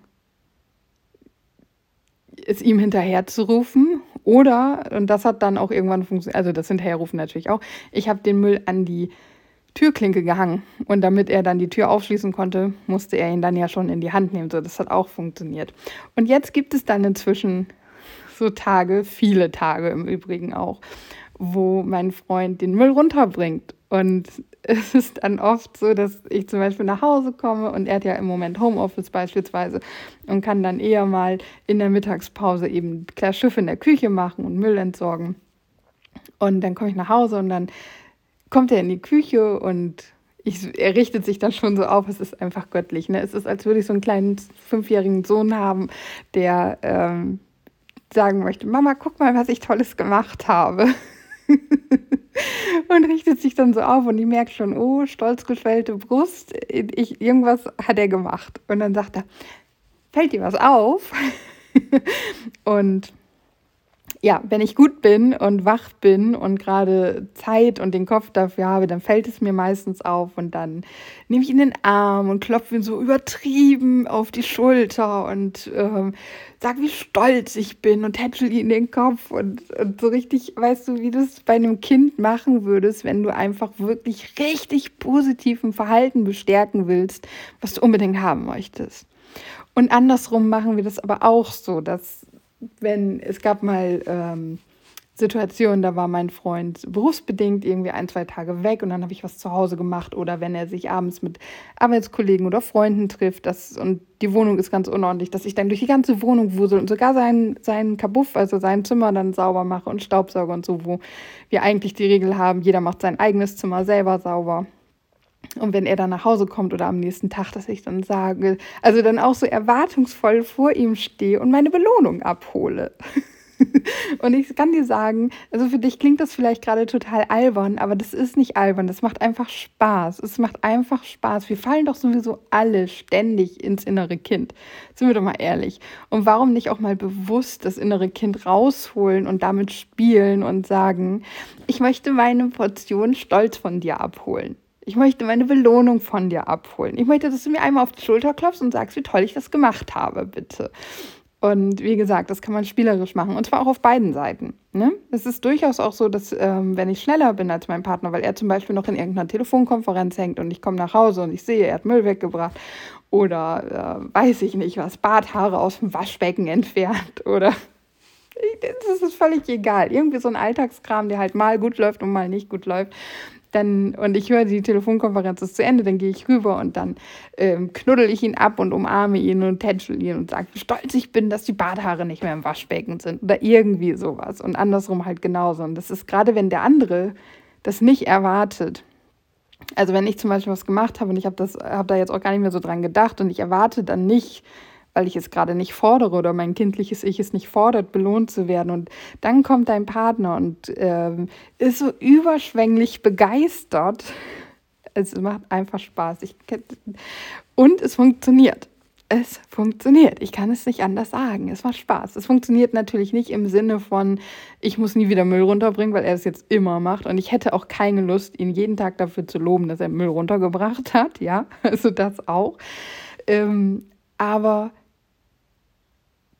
es 2.46 2.62
ihm 2.62 2.78
hinterher 2.78 3.26
zu 3.26 3.42
rufen. 3.42 4.00
Oder, 4.24 4.90
und 4.92 5.08
das 5.08 5.24
hat 5.24 5.42
dann 5.42 5.58
auch 5.58 5.70
irgendwann 5.70 6.04
funktioniert, 6.04 6.36
also 6.36 6.52
das 6.52 6.68
Hinterherrufen 6.68 7.18
natürlich 7.18 7.50
auch, 7.50 7.60
ich 7.92 8.08
habe 8.08 8.20
den 8.22 8.40
Müll 8.40 8.62
an 8.64 8.84
die 8.84 9.10
Türklinke 9.74 10.22
gehangen. 10.22 10.62
Und 10.86 11.02
damit 11.02 11.28
er 11.28 11.42
dann 11.42 11.58
die 11.58 11.68
Tür 11.68 11.90
aufschließen 11.90 12.32
konnte, 12.32 12.72
musste 12.86 13.16
er 13.16 13.30
ihn 13.30 13.42
dann 13.42 13.56
ja 13.56 13.68
schon 13.68 13.88
in 13.88 14.00
die 14.00 14.12
Hand 14.12 14.32
nehmen. 14.32 14.50
So, 14.50 14.60
das 14.60 14.78
hat 14.78 14.90
auch 14.90 15.08
funktioniert. 15.08 15.74
Und 16.16 16.26
jetzt 16.26 16.54
gibt 16.54 16.74
es 16.74 16.84
dann 16.84 17.04
inzwischen 17.04 17.66
so 18.34 18.50
Tage, 18.50 19.04
viele 19.04 19.50
Tage 19.50 19.88
im 19.88 20.06
Übrigen 20.06 20.52
auch, 20.54 20.80
wo 21.38 21.82
mein 21.82 22.12
Freund 22.12 22.60
den 22.60 22.74
Müll 22.74 22.90
runterbringt. 22.90 23.74
Und 23.88 24.28
es 24.62 24.94
ist 24.94 25.22
dann 25.22 25.38
oft 25.38 25.76
so, 25.76 25.94
dass 25.94 26.22
ich 26.30 26.48
zum 26.48 26.58
Beispiel 26.58 26.86
nach 26.86 27.02
Hause 27.02 27.32
komme 27.32 27.70
und 27.70 27.86
er 27.86 27.96
hat 27.96 28.04
ja 28.04 28.14
im 28.14 28.24
Moment 28.24 28.58
Homeoffice 28.60 29.10
beispielsweise 29.10 29.80
und 30.26 30.40
kann 30.40 30.62
dann 30.62 30.80
eher 30.80 31.06
mal 31.06 31.38
in 31.66 31.78
der 31.78 31.90
Mittagspause 31.90 32.66
eben 32.68 33.06
klar 33.14 33.32
Schiff 33.32 33.56
in 33.58 33.66
der 33.66 33.76
Küche 33.76 34.08
machen 34.08 34.44
und 34.44 34.56
Müll 34.56 34.78
entsorgen. 34.78 35.36
Und 36.38 36.60
dann 36.62 36.74
komme 36.74 36.90
ich 36.90 36.96
nach 36.96 37.08
Hause 37.08 37.38
und 37.38 37.48
dann 37.48 37.68
kommt 38.50 38.72
er 38.72 38.80
in 38.80 38.88
die 38.88 39.00
Küche 39.00 39.58
und 39.60 40.04
ich, 40.44 40.78
er 40.78 40.94
richtet 40.94 41.24
sich 41.24 41.38
dann 41.38 41.52
schon 41.52 41.76
so 41.76 41.84
auf, 41.84 42.06
es 42.06 42.20
ist 42.20 42.40
einfach 42.40 42.68
göttlich. 42.70 43.08
Ne? 43.08 43.20
Es 43.20 43.32
ist, 43.32 43.46
als 43.46 43.64
würde 43.64 43.80
ich 43.80 43.86
so 43.86 43.94
einen 43.94 44.02
kleinen 44.02 44.36
fünfjährigen 44.66 45.24
Sohn 45.24 45.54
haben, 45.54 45.88
der 46.34 46.78
ähm, 46.82 47.40
sagen 48.14 48.42
möchte, 48.42 48.66
Mama, 48.66 48.94
guck 48.94 49.18
mal, 49.20 49.34
was 49.34 49.48
ich 49.48 49.60
Tolles 49.60 49.96
gemacht 49.96 50.48
habe. 50.48 50.94
und 52.88 53.04
richtet 53.04 53.40
sich 53.40 53.54
dann 53.54 53.74
so 53.74 53.80
auf 53.80 54.06
und 54.06 54.18
ich 54.18 54.26
merke 54.26 54.50
schon, 54.50 54.76
oh, 54.76 55.06
stolz 55.06 55.44
geschwellte 55.44 55.96
Brust, 55.96 56.54
ich, 56.68 57.20
irgendwas 57.20 57.64
hat 57.82 57.98
er 57.98 58.08
gemacht. 58.08 58.60
Und 58.68 58.80
dann 58.80 58.94
sagt 58.94 59.16
er, 59.16 59.24
fällt 60.12 60.32
dir 60.32 60.42
was 60.42 60.54
auf? 60.54 61.12
und 62.64 63.12
ja, 64.24 64.40
wenn 64.48 64.62
ich 64.62 64.74
gut 64.74 65.02
bin 65.02 65.34
und 65.34 65.66
wach 65.66 65.92
bin 66.00 66.34
und 66.34 66.58
gerade 66.58 67.28
Zeit 67.34 67.78
und 67.78 67.92
den 67.92 68.06
Kopf 68.06 68.30
dafür 68.30 68.64
habe, 68.64 68.86
dann 68.86 69.02
fällt 69.02 69.28
es 69.28 69.42
mir 69.42 69.52
meistens 69.52 70.00
auf 70.00 70.30
und 70.36 70.54
dann 70.54 70.82
nehme 71.28 71.44
ich 71.44 71.50
ihn 71.50 71.60
in 71.60 71.68
den 71.68 71.78
Arm 71.82 72.30
und 72.30 72.42
klopfe 72.42 72.76
ihn 72.76 72.82
so 72.82 73.02
übertrieben 73.02 74.08
auf 74.08 74.30
die 74.30 74.42
Schulter 74.42 75.26
und 75.26 75.70
ähm, 75.76 76.14
sag, 76.62 76.78
wie 76.78 76.88
stolz 76.88 77.54
ich 77.56 77.82
bin 77.82 78.02
und 78.02 78.14
tätschel 78.14 78.50
ihn 78.50 78.60
in 78.60 78.68
den 78.70 78.90
Kopf 78.90 79.30
und, 79.30 79.70
und 79.72 80.00
so 80.00 80.08
richtig, 80.08 80.54
weißt 80.56 80.88
du, 80.88 81.00
wie 81.00 81.10
du 81.10 81.18
es 81.18 81.40
bei 81.40 81.56
einem 81.56 81.82
Kind 81.82 82.18
machen 82.18 82.64
würdest, 82.64 83.04
wenn 83.04 83.22
du 83.22 83.28
einfach 83.28 83.72
wirklich 83.76 84.38
richtig 84.38 84.98
positiv 84.98 85.62
im 85.64 85.74
Verhalten 85.74 86.24
bestärken 86.24 86.88
willst, 86.88 87.28
was 87.60 87.74
du 87.74 87.82
unbedingt 87.82 88.22
haben 88.22 88.46
möchtest. 88.46 89.06
Und 89.74 89.92
andersrum 89.92 90.48
machen 90.48 90.76
wir 90.76 90.84
das 90.84 90.98
aber 90.98 91.22
auch 91.22 91.52
so, 91.52 91.82
dass 91.82 92.24
wenn 92.80 93.20
es 93.20 93.40
gab 93.40 93.62
mal 93.62 94.02
ähm, 94.06 94.58
Situationen, 95.16 95.80
da 95.80 95.94
war 95.94 96.08
mein 96.08 96.28
Freund 96.28 96.82
berufsbedingt 96.88 97.64
irgendwie 97.64 97.90
ein, 97.90 98.08
zwei 98.08 98.24
Tage 98.24 98.64
weg 98.64 98.82
und 98.82 98.90
dann 98.90 99.02
habe 99.02 99.12
ich 99.12 99.22
was 99.22 99.38
zu 99.38 99.52
Hause 99.52 99.76
gemacht 99.76 100.16
oder 100.16 100.40
wenn 100.40 100.56
er 100.56 100.66
sich 100.66 100.90
abends 100.90 101.22
mit 101.22 101.38
Arbeitskollegen 101.76 102.46
oder 102.46 102.60
Freunden 102.60 103.08
trifft 103.08 103.46
das, 103.46 103.76
und 103.78 104.00
die 104.22 104.32
Wohnung 104.32 104.58
ist 104.58 104.72
ganz 104.72 104.88
unordentlich, 104.88 105.30
dass 105.30 105.44
ich 105.44 105.54
dann 105.54 105.68
durch 105.68 105.78
die 105.78 105.86
ganze 105.86 106.20
Wohnung 106.20 106.56
wusel 106.58 106.80
und 106.80 106.88
sogar 106.88 107.14
seinen, 107.14 107.56
seinen 107.62 107.96
Kabuff, 107.96 108.34
also 108.36 108.58
sein 108.58 108.84
Zimmer 108.84 109.12
dann 109.12 109.34
sauber 109.34 109.62
mache 109.62 109.88
und 109.88 110.02
Staubsauger 110.02 110.52
und 110.52 110.66
so, 110.66 110.84
wo 110.84 110.98
wir 111.48 111.62
eigentlich 111.62 111.94
die 111.94 112.06
Regel 112.06 112.36
haben, 112.36 112.62
jeder 112.62 112.80
macht 112.80 113.00
sein 113.00 113.20
eigenes 113.20 113.56
Zimmer 113.56 113.84
selber 113.84 114.18
sauber. 114.18 114.66
Und 115.58 115.72
wenn 115.72 115.86
er 115.86 115.96
dann 115.96 116.10
nach 116.10 116.24
Hause 116.24 116.46
kommt 116.46 116.72
oder 116.72 116.86
am 116.86 117.00
nächsten 117.00 117.30
Tag, 117.30 117.52
dass 117.52 117.68
ich 117.68 117.82
dann 117.82 118.02
sage, 118.02 118.58
also 118.82 119.02
dann 119.02 119.18
auch 119.18 119.34
so 119.34 119.46
erwartungsvoll 119.46 120.42
vor 120.42 120.72
ihm 120.74 120.96
stehe 120.96 121.40
und 121.40 121.50
meine 121.50 121.70
Belohnung 121.70 122.22
abhole. 122.22 122.92
und 124.20 124.34
ich 124.34 124.54
kann 124.54 124.72
dir 124.72 124.84
sagen, 124.84 125.30
also 125.50 125.68
für 125.68 125.78
dich 125.78 125.98
klingt 125.98 126.20
das 126.20 126.34
vielleicht 126.34 126.62
gerade 126.62 126.86
total 126.86 127.24
albern, 127.28 127.78
aber 127.78 127.96
das 127.96 128.14
ist 128.14 128.36
nicht 128.36 128.56
albern, 128.56 128.86
das 128.86 129.02
macht 129.02 129.20
einfach 129.20 129.48
Spaß. 129.48 130.20
Es 130.20 130.38
macht 130.38 130.64
einfach 130.64 131.04
Spaß. 131.04 131.48
Wir 131.48 131.56
fallen 131.56 131.86
doch 131.86 131.94
sowieso 131.94 132.40
alle 132.50 132.88
ständig 132.88 133.62
ins 133.62 133.84
innere 133.84 134.16
Kind. 134.16 134.54
Sind 134.94 135.08
wir 135.08 135.14
doch 135.14 135.22
mal 135.22 135.36
ehrlich. 135.38 135.80
Und 136.10 136.26
warum 136.26 136.52
nicht 136.52 136.70
auch 136.70 136.80
mal 136.80 136.96
bewusst 136.96 137.64
das 137.64 137.78
innere 137.78 138.08
Kind 138.08 138.46
rausholen 138.46 139.26
und 139.26 139.42
damit 139.42 139.72
spielen 139.72 140.42
und 140.42 140.66
sagen, 140.66 141.22
ich 141.66 141.80
möchte 141.80 142.12
meine 142.12 142.48
Portion 142.48 143.14
Stolz 143.14 143.56
von 143.56 143.80
dir 143.80 144.00
abholen. 144.00 144.56
Ich 144.86 144.96
möchte 144.96 145.24
meine 145.24 145.46
Belohnung 145.46 146.00
von 146.00 146.28
dir 146.28 146.48
abholen. 146.48 146.98
Ich 146.98 147.06
möchte, 147.06 147.30
dass 147.30 147.44
du 147.44 147.50
mir 147.50 147.62
einmal 147.62 147.84
auf 147.84 147.92
die 147.92 148.02
Schulter 148.02 148.34
klopfst 148.34 148.60
und 148.60 148.72
sagst, 148.72 148.96
wie 148.96 149.02
toll 149.02 149.22
ich 149.22 149.32
das 149.32 149.50
gemacht 149.50 149.94
habe, 149.94 150.26
bitte. 150.26 150.70
Und 151.40 151.82
wie 151.82 151.96
gesagt, 151.96 152.30
das 152.30 152.40
kann 152.40 152.54
man 152.54 152.64
spielerisch 152.64 153.14
machen. 153.14 153.36
Und 153.36 153.44
zwar 153.44 153.60
auch 153.60 153.66
auf 153.66 153.80
beiden 153.80 154.14
Seiten. 154.14 154.54
Ne? 154.72 154.92
Es 155.10 155.26
ist 155.26 155.44
durchaus 155.44 155.78
auch 155.78 155.92
so, 155.92 156.08
dass 156.08 156.34
ähm, 156.38 156.76
wenn 156.76 156.88
ich 156.88 157.02
schneller 157.02 157.34
bin 157.34 157.50
als 157.50 157.68
mein 157.68 157.82
Partner, 157.82 158.12
weil 158.12 158.22
er 158.22 158.34
zum 158.34 158.48
Beispiel 158.48 158.74
noch 158.74 158.88
in 158.88 158.96
irgendeiner 158.96 159.28
Telefonkonferenz 159.28 160.16
hängt 160.16 160.38
und 160.40 160.50
ich 160.50 160.62
komme 160.62 160.78
nach 160.78 160.94
Hause 160.94 161.22
und 161.22 161.34
ich 161.34 161.42
sehe, 161.42 161.66
er 161.66 161.74
hat 161.74 161.84
Müll 161.84 162.04
weggebracht 162.04 162.58
oder 163.10 164.08
äh, 164.10 164.14
weiß 164.14 164.40
ich 164.40 164.54
nicht 164.54 164.78
was, 164.78 164.96
Barthaare 164.96 165.58
aus 165.58 165.80
dem 165.80 165.92
Waschbecken 165.92 166.46
entfernt 166.46 167.26
oder 167.26 167.52
das 168.60 169.02
ist 169.02 169.14
völlig 169.14 169.46
egal. 169.48 169.92
Irgendwie 169.92 170.20
so 170.20 170.28
ein 170.28 170.36
Alltagskram, 170.36 171.10
der 171.10 171.18
halt 171.18 171.34
mal 171.34 171.58
gut 171.58 171.76
läuft 171.78 172.02
und 172.02 172.10
mal 172.10 172.28
nicht 172.28 172.48
gut 172.48 172.64
läuft 172.66 172.94
dann, 173.54 173.94
und 173.94 174.16
ich 174.16 174.30
höre, 174.30 174.44
die 174.44 174.62
Telefonkonferenz 174.62 175.42
ist 175.42 175.56
zu 175.56 175.64
Ende, 175.64 175.84
dann 175.84 175.98
gehe 175.98 176.10
ich 176.10 176.28
rüber 176.28 176.58
und 176.58 176.76
dann 176.76 176.96
ähm, 177.36 177.72
knuddel 177.72 178.10
ich 178.10 178.22
ihn 178.22 178.34
ab 178.36 178.58
und 178.58 178.72
umarme 178.72 179.18
ihn 179.18 179.42
und 179.42 179.60
tätschel 179.60 180.02
ihn 180.02 180.16
und 180.16 180.30
sage, 180.30 180.48
wie 180.52 180.58
stolz 180.58 180.94
ich 180.94 181.12
bin, 181.12 181.30
dass 181.30 181.44
die 181.44 181.52
Badhaare 181.52 182.04
nicht 182.04 182.22
mehr 182.22 182.32
im 182.32 182.44
Waschbecken 182.44 183.00
sind 183.00 183.22
oder 183.22 183.42
irgendwie 183.42 183.94
sowas. 183.94 184.40
Und 184.40 184.56
andersrum 184.56 185.04
halt 185.04 185.22
genauso. 185.22 185.62
Und 185.62 185.74
das 185.74 185.90
ist 185.90 186.06
gerade, 186.06 186.34
wenn 186.34 186.50
der 186.50 186.62
andere 186.62 187.14
das 187.62 187.80
nicht 187.80 188.06
erwartet. 188.06 188.84
Also 189.76 189.92
wenn 189.94 190.06
ich 190.06 190.18
zum 190.18 190.30
Beispiel 190.30 190.52
was 190.52 190.66
gemacht 190.66 191.00
habe 191.00 191.10
und 191.10 191.16
ich 191.16 191.26
habe 191.26 191.42
hab 191.44 191.88
da 191.88 191.96
jetzt 191.96 192.10
auch 192.10 192.20
gar 192.20 192.32
nicht 192.32 192.40
mehr 192.40 192.50
so 192.50 192.60
dran 192.60 192.82
gedacht 192.82 193.20
und 193.20 193.30
ich 193.30 193.40
erwarte 193.40 193.84
dann 193.84 194.06
nicht, 194.06 194.44
weil 194.94 195.06
ich 195.06 195.16
es 195.16 195.30
gerade 195.30 195.54
nicht 195.54 195.74
fordere 195.74 196.16
oder 196.16 196.32
mein 196.32 196.54
kindliches 196.54 197.04
Ich 197.04 197.20
es 197.20 197.32
nicht 197.32 197.48
fordert, 197.48 197.92
belohnt 197.92 198.30
zu 198.30 198.48
werden. 198.48 198.70
Und 198.70 198.88
dann 199.20 199.42
kommt 199.42 199.68
dein 199.68 199.86
Partner 199.86 200.36
und 200.36 200.68
äh, 200.70 201.10
ist 201.58 201.80
so 201.80 201.92
überschwänglich 202.00 203.02
begeistert. 203.02 204.04
Es 204.96 205.20
macht 205.20 205.40
einfach 205.48 205.80
Spaß. 205.80 206.18
Ich, 206.22 206.36
und 207.56 207.82
es 207.82 207.96
funktioniert. 207.96 208.68
Es 209.08 209.40
funktioniert. 209.48 210.22
Ich 210.22 210.30
kann 210.30 210.52
es 210.52 210.66
nicht 210.66 210.84
anders 210.84 211.10
sagen. 211.10 211.48
Es 211.50 211.64
macht 211.64 211.76
Spaß. 211.78 212.14
Es 212.14 212.26
funktioniert 212.26 212.74
natürlich 212.74 213.12
nicht 213.12 213.30
im 213.30 213.48
Sinne 213.48 213.80
von, 213.80 214.20
ich 214.60 214.78
muss 214.78 214.94
nie 214.94 215.08
wieder 215.08 215.24
Müll 215.24 215.42
runterbringen, 215.42 215.92
weil 215.94 216.04
er 216.04 216.14
es 216.14 216.22
jetzt 216.22 216.46
immer 216.48 216.78
macht. 216.78 217.06
Und 217.06 217.18
ich 217.18 217.32
hätte 217.32 217.54
auch 217.54 217.66
keine 217.66 218.02
Lust, 218.02 218.38
ihn 218.38 218.50
jeden 218.50 218.76
Tag 218.76 218.96
dafür 218.98 219.26
zu 219.26 219.38
loben, 219.38 219.66
dass 219.66 219.80
er 219.80 219.88
Müll 219.88 220.06
runtergebracht 220.06 220.94
hat. 220.94 221.20
Ja, 221.20 221.46
also 221.62 221.90
das 221.90 222.28
auch. 222.28 222.56
Ähm, 223.26 223.86
aber 224.16 224.70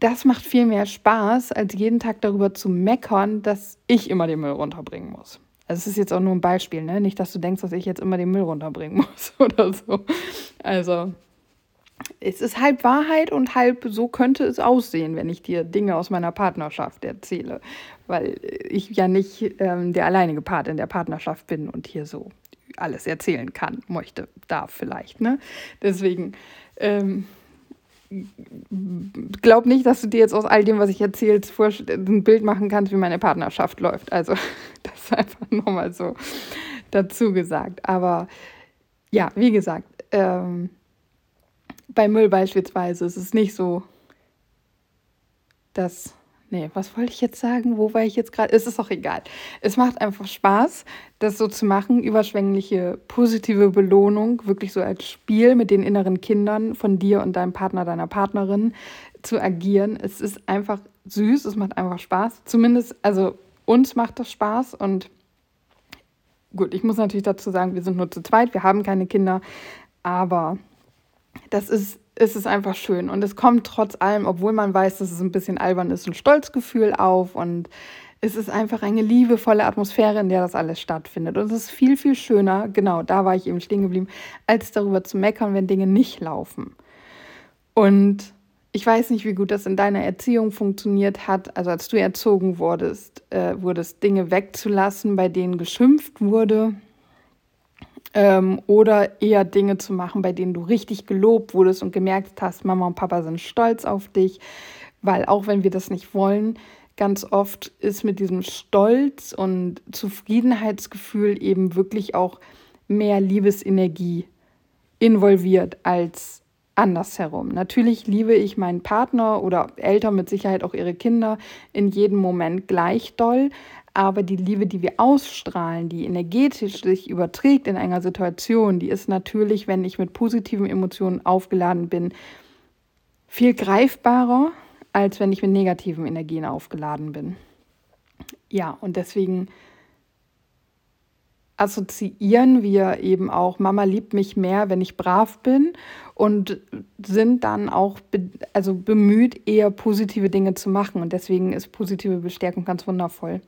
das 0.04 0.26
macht 0.26 0.44
viel 0.44 0.66
mehr 0.66 0.84
Spaß, 0.84 1.52
als 1.52 1.72
jeden 1.72 1.98
Tag 1.98 2.20
darüber 2.20 2.52
zu 2.52 2.68
meckern, 2.68 3.40
dass 3.40 3.78
ich 3.86 4.10
immer 4.10 4.26
den 4.26 4.40
Müll 4.40 4.50
runterbringen 4.50 5.10
muss. 5.10 5.40
Also 5.66 5.80
es 5.80 5.86
ist 5.86 5.96
jetzt 5.96 6.12
auch 6.12 6.20
nur 6.20 6.34
ein 6.34 6.42
Beispiel, 6.42 6.82
ne? 6.82 7.00
Nicht, 7.00 7.18
dass 7.18 7.32
du 7.32 7.38
denkst, 7.38 7.62
dass 7.62 7.72
ich 7.72 7.86
jetzt 7.86 8.02
immer 8.02 8.18
den 8.18 8.30
Müll 8.30 8.42
runterbringen 8.42 8.98
muss 9.14 9.32
oder 9.38 9.72
so. 9.72 10.04
Also, 10.62 11.14
es 12.20 12.42
ist 12.42 12.60
halb 12.60 12.84
Wahrheit 12.84 13.32
und 13.32 13.54
halb 13.54 13.86
so 13.88 14.06
könnte 14.08 14.44
es 14.44 14.60
aussehen, 14.60 15.16
wenn 15.16 15.30
ich 15.30 15.40
dir 15.40 15.64
Dinge 15.64 15.96
aus 15.96 16.10
meiner 16.10 16.32
Partnerschaft 16.32 17.02
erzähle, 17.02 17.62
weil 18.06 18.38
ich 18.68 18.90
ja 18.90 19.08
nicht 19.08 19.58
ähm, 19.58 19.94
der 19.94 20.04
alleinige 20.04 20.42
Part 20.42 20.68
in 20.68 20.76
der 20.76 20.86
Partnerschaft 20.86 21.46
bin 21.46 21.70
und 21.70 21.86
hier 21.86 22.04
so 22.04 22.28
alles 22.76 23.06
erzählen 23.06 23.54
kann, 23.54 23.80
möchte, 23.88 24.28
darf 24.48 24.70
vielleicht. 24.70 25.22
Ne? 25.22 25.38
Deswegen 25.80 26.32
ähm, 26.76 27.24
glaub 29.42 29.66
nicht, 29.66 29.86
dass 29.86 30.00
du 30.00 30.08
dir 30.08 30.20
jetzt 30.20 30.34
aus 30.34 30.44
all 30.44 30.64
dem, 30.64 30.78
was 30.78 30.90
ich 30.90 31.00
erzähle, 31.00 31.40
ein 31.88 32.24
Bild 32.24 32.42
machen 32.42 32.68
kannst, 32.68 32.92
wie 32.92 32.96
meine 32.96 33.18
Partnerschaft 33.18 33.80
läuft. 33.80 34.12
Also 34.12 34.34
das 34.82 34.94
ist 34.94 35.12
einfach 35.12 35.50
nochmal 35.50 35.92
so 35.92 36.14
dazu 36.90 37.32
gesagt. 37.32 37.88
Aber 37.88 38.28
ja, 39.10 39.30
wie 39.34 39.50
gesagt, 39.50 39.86
ähm, 40.10 40.70
bei 41.88 42.08
Müll 42.08 42.28
beispielsweise 42.28 43.04
ist 43.04 43.16
es 43.16 43.34
nicht 43.34 43.54
so, 43.54 43.82
dass 45.72 46.14
Nee, 46.54 46.70
was 46.72 46.96
wollte 46.96 47.12
ich 47.12 47.20
jetzt 47.20 47.40
sagen? 47.40 47.78
Wo 47.78 47.94
war 47.94 48.04
ich 48.04 48.14
jetzt 48.14 48.30
gerade? 48.30 48.52
Es 48.52 48.68
ist 48.68 48.78
auch 48.78 48.90
egal. 48.90 49.24
Es 49.60 49.76
macht 49.76 50.00
einfach 50.00 50.28
Spaß, 50.28 50.84
das 51.18 51.36
so 51.36 51.48
zu 51.48 51.66
machen, 51.66 52.00
überschwängliche 52.00 52.96
positive 53.08 53.70
Belohnung, 53.70 54.40
wirklich 54.46 54.72
so 54.72 54.80
als 54.80 55.04
Spiel 55.04 55.56
mit 55.56 55.72
den 55.72 55.82
inneren 55.82 56.20
Kindern 56.20 56.76
von 56.76 57.00
dir 57.00 57.22
und 57.22 57.32
deinem 57.32 57.52
Partner, 57.52 57.84
deiner 57.84 58.06
Partnerin 58.06 58.72
zu 59.22 59.42
agieren. 59.42 59.98
Es 60.00 60.20
ist 60.20 60.48
einfach 60.48 60.78
süß, 61.06 61.44
es 61.44 61.56
macht 61.56 61.76
einfach 61.76 61.98
Spaß. 61.98 62.42
Zumindest, 62.44 62.94
also 63.02 63.36
uns 63.64 63.96
macht 63.96 64.20
das 64.20 64.30
Spaß 64.30 64.74
und 64.74 65.10
gut, 66.54 66.72
ich 66.72 66.84
muss 66.84 66.98
natürlich 66.98 67.24
dazu 67.24 67.50
sagen, 67.50 67.74
wir 67.74 67.82
sind 67.82 67.96
nur 67.96 68.12
zu 68.12 68.22
zweit, 68.22 68.54
wir 68.54 68.62
haben 68.62 68.84
keine 68.84 69.08
Kinder, 69.08 69.40
aber 70.04 70.56
das 71.50 71.68
ist 71.68 71.98
ist 72.16 72.36
es 72.36 72.46
einfach 72.46 72.74
schön. 72.74 73.10
Und 73.10 73.24
es 73.24 73.36
kommt 73.36 73.66
trotz 73.66 73.96
allem, 73.98 74.26
obwohl 74.26 74.52
man 74.52 74.72
weiß, 74.72 74.98
dass 74.98 75.10
es 75.10 75.20
ein 75.20 75.32
bisschen 75.32 75.58
albern 75.58 75.90
ist, 75.90 76.06
ein 76.06 76.14
Stolzgefühl 76.14 76.94
auf. 76.94 77.34
Und 77.34 77.68
es 78.20 78.36
ist 78.36 78.50
einfach 78.50 78.82
eine 78.82 79.02
liebevolle 79.02 79.64
Atmosphäre, 79.64 80.20
in 80.20 80.28
der 80.28 80.40
das 80.40 80.54
alles 80.54 80.80
stattfindet. 80.80 81.36
Und 81.36 81.46
es 81.46 81.52
ist 81.52 81.70
viel, 81.70 81.96
viel 81.96 82.14
schöner, 82.14 82.68
genau, 82.68 83.02
da 83.02 83.24
war 83.24 83.34
ich 83.34 83.46
eben 83.46 83.60
stehen 83.60 83.82
geblieben, 83.82 84.08
als 84.46 84.72
darüber 84.72 85.04
zu 85.04 85.18
meckern, 85.18 85.54
wenn 85.54 85.66
Dinge 85.66 85.86
nicht 85.86 86.20
laufen. 86.20 86.74
Und 87.74 88.32
ich 88.72 88.86
weiß 88.86 89.10
nicht, 89.10 89.24
wie 89.24 89.34
gut 89.34 89.50
das 89.50 89.66
in 89.66 89.76
deiner 89.76 90.00
Erziehung 90.00 90.52
funktioniert 90.52 91.28
hat, 91.28 91.56
also 91.56 91.70
als 91.70 91.88
du 91.88 91.98
erzogen 91.98 92.58
wurdest, 92.58 93.22
äh, 93.30 93.54
wurdest, 93.60 94.02
Dinge 94.02 94.30
wegzulassen, 94.30 95.16
bei 95.16 95.28
denen 95.28 95.58
geschimpft 95.58 96.20
wurde 96.20 96.74
ähm, 98.14 98.60
oder 98.66 99.20
eher 99.20 99.44
Dinge 99.44 99.78
zu 99.78 99.92
machen, 99.92 100.22
bei 100.22 100.32
denen 100.32 100.54
du 100.54 100.62
richtig 100.62 101.06
gelobt 101.06 101.52
wurdest 101.52 101.82
und 101.82 101.92
gemerkt 101.92 102.40
hast, 102.40 102.64
Mama 102.64 102.86
und 102.86 102.94
Papa 102.94 103.22
sind 103.22 103.40
stolz 103.40 103.84
auf 103.84 104.08
dich, 104.08 104.40
weil 105.02 105.26
auch 105.26 105.46
wenn 105.46 105.64
wir 105.64 105.70
das 105.70 105.90
nicht 105.90 106.14
wollen, 106.14 106.58
ganz 106.96 107.26
oft 107.30 107.72
ist 107.80 108.04
mit 108.04 108.20
diesem 108.20 108.42
Stolz 108.42 109.32
und 109.32 109.82
Zufriedenheitsgefühl 109.90 111.42
eben 111.42 111.74
wirklich 111.74 112.14
auch 112.14 112.40
mehr 112.86 113.20
Liebesenergie 113.20 114.26
involviert 115.00 115.76
als 115.82 116.42
andersherum. 116.76 117.48
Natürlich 117.48 118.06
liebe 118.06 118.34
ich 118.34 118.56
meinen 118.56 118.82
Partner 118.82 119.42
oder 119.42 119.68
Eltern 119.76 120.14
mit 120.14 120.28
Sicherheit 120.28 120.64
auch 120.64 120.74
ihre 120.74 120.94
Kinder 120.94 121.38
in 121.72 121.88
jedem 121.88 122.18
Moment 122.18 122.68
gleich 122.68 123.14
doll, 123.16 123.50
aber 123.94 124.24
die 124.24 124.36
Liebe, 124.36 124.66
die 124.66 124.82
wir 124.82 124.94
ausstrahlen, 124.96 125.88
die 125.88 126.04
energetisch 126.04 126.82
sich 126.82 127.08
überträgt 127.08 127.68
in 127.68 127.76
einer 127.76 128.02
Situation, 128.02 128.80
die 128.80 128.88
ist 128.88 129.08
natürlich, 129.08 129.68
wenn 129.68 129.84
ich 129.84 129.98
mit 129.98 130.12
positiven 130.12 130.66
Emotionen 130.66 131.24
aufgeladen 131.24 131.88
bin, 131.88 132.12
viel 133.28 133.54
greifbarer, 133.54 134.50
als 134.92 135.20
wenn 135.20 135.32
ich 135.32 135.42
mit 135.42 135.52
negativen 135.52 136.06
Energien 136.06 136.44
aufgeladen 136.44 137.12
bin. 137.12 137.36
Ja, 138.50 138.76
und 138.80 138.96
deswegen 138.96 139.48
assoziieren 141.56 142.62
wir 142.62 143.00
eben 143.00 143.30
auch, 143.30 143.58
Mama 143.58 143.84
liebt 143.84 144.12
mich 144.12 144.36
mehr, 144.36 144.68
wenn 144.70 144.80
ich 144.80 144.96
brav 144.96 145.38
bin 145.38 145.72
und 146.14 146.60
sind 147.04 147.44
dann 147.44 147.68
auch 147.68 148.00
be 148.00 148.30
also 148.52 148.74
bemüht, 148.74 149.48
eher 149.48 149.70
positive 149.70 150.30
Dinge 150.30 150.54
zu 150.54 150.68
machen. 150.68 151.00
Und 151.00 151.12
deswegen 151.12 151.52
ist 151.52 151.72
positive 151.72 152.18
Bestärkung 152.18 152.64
ganz 152.64 152.86
wundervoll. 152.86 153.40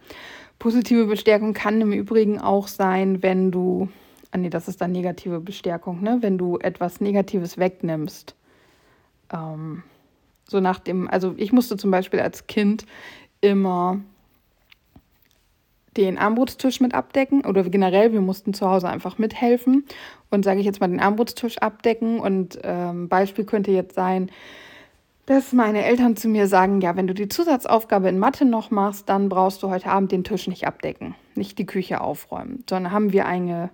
Positive 0.58 1.06
Bestärkung 1.06 1.52
kann 1.52 1.80
im 1.80 1.92
Übrigen 1.92 2.40
auch 2.40 2.68
sein, 2.68 3.22
wenn 3.22 3.50
du, 3.50 3.88
ah 4.30 4.38
nee, 4.38 4.50
das 4.50 4.68
ist 4.68 4.80
dann 4.80 4.92
negative 4.92 5.40
Bestärkung, 5.40 6.02
ne? 6.02 6.18
wenn 6.20 6.38
du 6.38 6.58
etwas 6.58 7.00
Negatives 7.00 7.58
wegnimmst. 7.58 8.34
Ähm, 9.32 9.82
so 10.48 10.60
nach 10.60 10.78
dem, 10.78 11.08
also 11.08 11.34
ich 11.36 11.52
musste 11.52 11.76
zum 11.76 11.90
Beispiel 11.90 12.20
als 12.20 12.46
Kind 12.46 12.86
immer 13.40 14.00
den 15.96 16.18
Armbrutstisch 16.18 16.80
mit 16.80 16.94
abdecken 16.94 17.44
oder 17.44 17.64
generell, 17.64 18.12
wir 18.12 18.20
mussten 18.20 18.54
zu 18.54 18.68
Hause 18.68 18.88
einfach 18.88 19.18
mithelfen 19.18 19.84
und 20.30 20.44
sage 20.44 20.60
ich 20.60 20.66
jetzt 20.66 20.80
mal 20.80 20.88
den 20.88 21.00
Armbrutstisch 21.00 21.58
abdecken 21.58 22.20
und 22.20 22.58
ähm, 22.62 23.08
Beispiel 23.08 23.44
könnte 23.44 23.70
jetzt 23.70 23.94
sein, 23.94 24.30
dass 25.26 25.52
meine 25.52 25.84
Eltern 25.84 26.16
zu 26.16 26.28
mir 26.28 26.46
sagen, 26.46 26.80
ja, 26.80 26.96
wenn 26.96 27.08
du 27.08 27.14
die 27.14 27.28
Zusatzaufgabe 27.28 28.08
in 28.08 28.18
Mathe 28.18 28.44
noch 28.44 28.70
machst, 28.70 29.08
dann 29.08 29.28
brauchst 29.28 29.62
du 29.62 29.70
heute 29.70 29.88
Abend 29.90 30.12
den 30.12 30.22
Tisch 30.22 30.46
nicht 30.46 30.66
abdecken, 30.66 31.16
nicht 31.34 31.58
die 31.58 31.66
Küche 31.66 32.00
aufräumen, 32.00 32.64
sondern 32.68 32.92
haben 32.92 33.12
wir 33.12 33.26
eine 33.26 33.70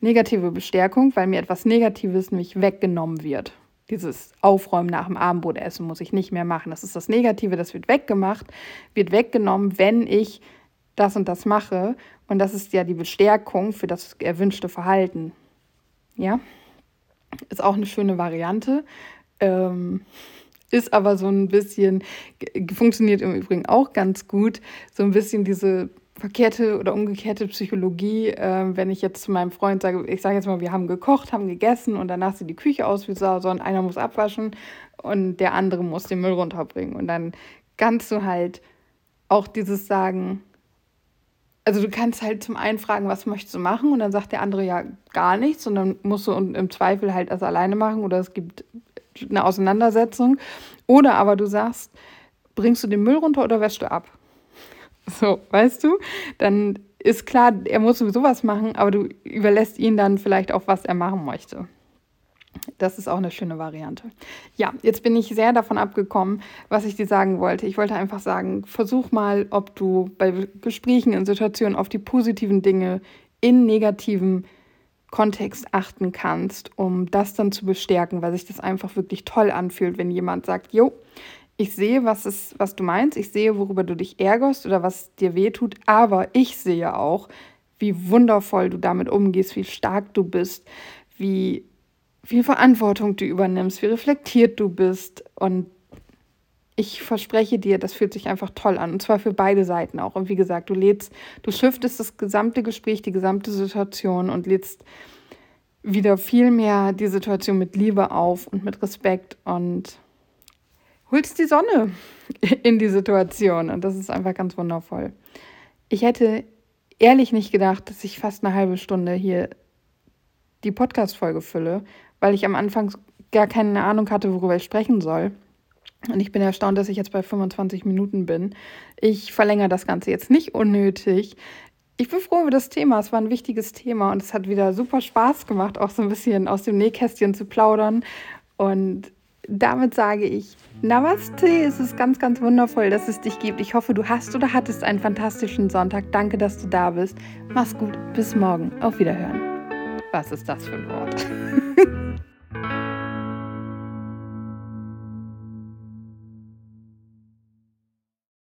negative 0.00 0.50
Bestärkung, 0.50 1.14
weil 1.14 1.26
mir 1.26 1.38
etwas 1.38 1.66
Negatives 1.66 2.30
nämlich 2.30 2.60
weggenommen 2.60 3.22
wird. 3.22 3.52
Dieses 3.90 4.32
Aufräumen 4.40 4.88
nach 4.88 5.06
dem 5.06 5.16
Abendbrotessen 5.16 5.86
muss 5.86 6.00
ich 6.00 6.12
nicht 6.12 6.32
mehr 6.32 6.44
machen. 6.44 6.70
Das 6.70 6.84
ist 6.84 6.96
das 6.96 7.08
Negative, 7.08 7.56
das 7.56 7.74
wird 7.74 7.88
weggemacht, 7.88 8.46
wird 8.94 9.12
weggenommen, 9.12 9.78
wenn 9.78 10.06
ich 10.06 10.40
das 10.96 11.16
und 11.16 11.28
das 11.28 11.46
mache. 11.46 11.96
Und 12.28 12.38
das 12.38 12.54
ist 12.54 12.72
ja 12.72 12.84
die 12.84 12.94
Bestärkung 12.94 13.72
für 13.72 13.86
das 13.86 14.14
erwünschte 14.20 14.68
Verhalten. 14.68 15.32
Ja, 16.16 16.40
ist 17.48 17.62
auch 17.62 17.74
eine 17.74 17.86
schöne 17.86 18.18
Variante. 18.18 18.84
Ähm, 19.40 20.02
ist 20.70 20.92
aber 20.92 21.16
so 21.16 21.28
ein 21.28 21.48
bisschen, 21.48 22.04
funktioniert 22.72 23.22
im 23.22 23.34
Übrigen 23.34 23.66
auch 23.66 23.92
ganz 23.92 24.28
gut, 24.28 24.60
so 24.92 25.02
ein 25.02 25.10
bisschen 25.10 25.44
diese 25.44 25.90
verkehrte 26.16 26.78
oder 26.78 26.92
umgekehrte 26.92 27.48
Psychologie, 27.48 28.28
äh, 28.28 28.76
wenn 28.76 28.90
ich 28.90 29.00
jetzt 29.00 29.22
zu 29.22 29.32
meinem 29.32 29.50
Freund 29.50 29.82
sage, 29.82 30.06
ich 30.06 30.20
sage 30.20 30.36
jetzt 30.36 30.46
mal, 30.46 30.60
wir 30.60 30.70
haben 30.70 30.86
gekocht, 30.86 31.32
haben 31.32 31.48
gegessen 31.48 31.96
und 31.96 32.08
danach 32.08 32.34
sieht 32.34 32.50
die 32.50 32.56
Küche 32.56 32.86
aus 32.86 33.08
wie 33.08 33.14
Sau, 33.14 33.40
sondern 33.40 33.66
einer 33.66 33.82
muss 33.82 33.96
abwaschen 33.96 34.54
und 35.02 35.38
der 35.38 35.54
andere 35.54 35.82
muss 35.82 36.04
den 36.04 36.20
Müll 36.20 36.32
runterbringen. 36.32 36.94
Und 36.94 37.06
dann 37.06 37.32
kannst 37.78 38.12
du 38.12 38.22
halt 38.22 38.60
auch 39.28 39.48
dieses 39.48 39.86
sagen, 39.86 40.42
also 41.70 41.82
du 41.82 41.88
kannst 41.88 42.20
halt 42.20 42.42
zum 42.42 42.56
einen 42.56 42.80
fragen, 42.80 43.06
was 43.06 43.26
möchtest 43.26 43.54
du 43.54 43.60
machen 43.60 43.92
und 43.92 44.00
dann 44.00 44.10
sagt 44.10 44.32
der 44.32 44.42
andere 44.42 44.64
ja 44.64 44.82
gar 45.12 45.36
nichts 45.36 45.68
und 45.68 45.76
dann 45.76 45.94
musst 46.02 46.26
du 46.26 46.32
im 46.32 46.68
Zweifel 46.68 47.14
halt 47.14 47.30
das 47.30 47.44
alleine 47.44 47.76
machen 47.76 48.02
oder 48.02 48.18
es 48.18 48.34
gibt 48.34 48.64
eine 49.20 49.44
Auseinandersetzung. 49.44 50.38
Oder 50.88 51.14
aber 51.14 51.36
du 51.36 51.46
sagst, 51.46 51.92
bringst 52.56 52.82
du 52.82 52.88
den 52.88 53.04
Müll 53.04 53.14
runter 53.14 53.44
oder 53.44 53.60
wäschst 53.60 53.82
du 53.82 53.90
ab? 53.90 54.08
So, 55.20 55.40
weißt 55.50 55.84
du? 55.84 55.96
Dann 56.38 56.80
ist 56.98 57.24
klar, 57.24 57.52
er 57.64 57.78
muss 57.78 57.98
sowieso 57.98 58.24
was 58.24 58.42
machen, 58.42 58.74
aber 58.74 58.90
du 58.90 59.08
überlässt 59.22 59.78
ihn 59.78 59.96
dann 59.96 60.18
vielleicht 60.18 60.50
auch, 60.50 60.62
was 60.66 60.84
er 60.84 60.94
machen 60.94 61.24
möchte. 61.24 61.68
Das 62.78 62.98
ist 62.98 63.08
auch 63.08 63.18
eine 63.18 63.30
schöne 63.30 63.58
Variante. 63.58 64.04
Ja, 64.56 64.74
jetzt 64.82 65.02
bin 65.02 65.14
ich 65.16 65.28
sehr 65.28 65.52
davon 65.52 65.78
abgekommen, 65.78 66.42
was 66.68 66.84
ich 66.84 66.96
dir 66.96 67.06
sagen 67.06 67.38
wollte. 67.40 67.66
Ich 67.66 67.78
wollte 67.78 67.94
einfach 67.94 68.20
sagen, 68.20 68.64
versuch 68.64 69.12
mal, 69.12 69.46
ob 69.50 69.76
du 69.76 70.10
bei 70.18 70.48
Gesprächen 70.60 71.12
in 71.12 71.26
Situationen 71.26 71.76
auf 71.76 71.88
die 71.88 71.98
positiven 71.98 72.62
Dinge 72.62 73.00
in 73.40 73.66
negativen 73.66 74.46
Kontext 75.10 75.66
achten 75.72 76.12
kannst, 76.12 76.70
um 76.76 77.10
das 77.10 77.34
dann 77.34 77.52
zu 77.52 77.66
bestärken, 77.66 78.22
weil 78.22 78.32
sich 78.32 78.46
das 78.46 78.60
einfach 78.60 78.94
wirklich 78.96 79.24
toll 79.24 79.50
anfühlt, 79.50 79.98
wenn 79.98 80.10
jemand 80.10 80.46
sagt, 80.46 80.72
jo, 80.72 80.92
ich 81.56 81.74
sehe, 81.74 82.04
was, 82.04 82.26
ist, 82.26 82.58
was 82.58 82.74
du 82.74 82.82
meinst, 82.82 83.18
ich 83.18 83.32
sehe, 83.32 83.58
worüber 83.58 83.84
du 83.84 83.94
dich 83.94 84.18
ärgerst 84.18 84.64
oder 84.66 84.82
was 84.82 85.14
dir 85.16 85.34
wehtut, 85.34 85.74
aber 85.84 86.28
ich 86.32 86.56
sehe 86.56 86.96
auch, 86.96 87.28
wie 87.78 88.08
wundervoll 88.08 88.70
du 88.70 88.78
damit 88.78 89.08
umgehst, 89.08 89.56
wie 89.56 89.64
stark 89.64 90.14
du 90.14 90.24
bist, 90.24 90.66
wie 91.16 91.64
viel 92.30 92.44
Verantwortung 92.44 93.16
du 93.16 93.24
übernimmst, 93.24 93.82
wie 93.82 93.86
reflektiert 93.86 94.60
du 94.60 94.68
bist 94.68 95.24
und 95.34 95.66
ich 96.76 97.02
verspreche 97.02 97.58
dir, 97.58 97.76
das 97.80 97.92
fühlt 97.92 98.12
sich 98.12 98.28
einfach 98.28 98.50
toll 98.54 98.78
an. 98.78 98.92
Und 98.92 99.02
zwar 99.02 99.18
für 99.18 99.34
beide 99.34 99.64
Seiten 99.64 99.98
auch. 99.98 100.14
Und 100.14 100.28
wie 100.28 100.36
gesagt, 100.36 100.70
du 100.70 100.74
lädst, 100.74 101.12
du 101.42 101.50
shiftest 101.50 101.98
das 101.98 102.18
gesamte 102.18 102.62
Gespräch, 102.62 103.02
die 103.02 103.10
gesamte 103.10 103.50
Situation 103.50 104.30
und 104.30 104.46
lädst 104.46 104.84
wieder 105.82 106.16
viel 106.16 106.52
mehr 106.52 106.92
die 106.92 107.08
Situation 107.08 107.58
mit 107.58 107.74
Liebe 107.74 108.12
auf 108.12 108.46
und 108.46 108.62
mit 108.62 108.80
Respekt 108.80 109.36
und 109.44 109.98
holst 111.10 111.36
die 111.36 111.46
Sonne 111.46 111.90
in 112.62 112.78
die 112.78 112.90
Situation. 112.90 113.70
Und 113.70 113.82
das 113.82 113.96
ist 113.96 114.08
einfach 114.08 114.34
ganz 114.34 114.56
wundervoll. 114.56 115.12
Ich 115.88 116.02
hätte 116.02 116.44
ehrlich 117.00 117.32
nicht 117.32 117.50
gedacht, 117.50 117.90
dass 117.90 118.04
ich 118.04 118.20
fast 118.20 118.44
eine 118.44 118.54
halbe 118.54 118.76
Stunde 118.76 119.14
hier 119.14 119.50
die 120.62 120.72
Podcast-Folge 120.72 121.40
fülle, 121.40 121.82
weil 122.20 122.34
ich 122.34 122.44
am 122.44 122.54
Anfang 122.54 122.92
gar 123.32 123.46
keine 123.46 123.82
Ahnung 123.82 124.10
hatte, 124.10 124.32
worüber 124.32 124.56
ich 124.56 124.64
sprechen 124.64 125.00
soll. 125.00 125.32
Und 126.08 126.20
ich 126.20 126.32
bin 126.32 126.40
erstaunt, 126.40 126.78
dass 126.78 126.88
ich 126.88 126.96
jetzt 126.96 127.12
bei 127.12 127.22
25 127.22 127.84
Minuten 127.84 128.26
bin. 128.26 128.54
Ich 129.00 129.32
verlängere 129.32 129.68
das 129.68 129.86
Ganze 129.86 130.10
jetzt 130.10 130.30
nicht 130.30 130.54
unnötig. 130.54 131.36
Ich 131.98 132.08
bin 132.08 132.20
froh 132.20 132.42
über 132.42 132.50
das 132.50 132.70
Thema. 132.70 132.98
Es 132.98 133.12
war 133.12 133.20
ein 133.20 133.28
wichtiges 133.28 133.72
Thema 133.72 134.12
und 134.12 134.22
es 134.22 134.32
hat 134.32 134.48
wieder 134.48 134.72
super 134.72 135.02
Spaß 135.02 135.46
gemacht, 135.46 135.76
auch 135.76 135.90
so 135.90 136.00
ein 136.00 136.08
bisschen 136.08 136.48
aus 136.48 136.62
dem 136.62 136.78
Nähkästchen 136.78 137.34
zu 137.34 137.44
plaudern. 137.44 138.02
Und 138.56 139.12
damit 139.46 139.94
sage 139.94 140.24
ich 140.24 140.56
Namaste. 140.80 141.46
Es 141.46 141.78
ist 141.78 141.98
ganz, 141.98 142.18
ganz 142.18 142.40
wundervoll, 142.40 142.88
dass 142.88 143.08
es 143.08 143.20
dich 143.20 143.38
gibt. 143.38 143.60
Ich 143.60 143.74
hoffe, 143.74 143.92
du 143.92 144.08
hast 144.08 144.34
oder 144.34 144.52
hattest 144.52 144.82
einen 144.82 144.98
fantastischen 144.98 145.68
Sonntag. 145.68 146.10
Danke, 146.12 146.38
dass 146.38 146.56
du 146.56 146.68
da 146.68 146.90
bist. 146.90 147.18
Mach's 147.52 147.76
gut. 147.76 147.98
Bis 148.14 148.34
morgen. 148.34 148.72
Auf 148.80 148.98
Wiederhören. 148.98 149.40
Was 150.12 150.32
ist 150.32 150.48
das 150.48 150.66
für 150.66 150.76
ein 150.76 150.88
Wort? 150.88 151.26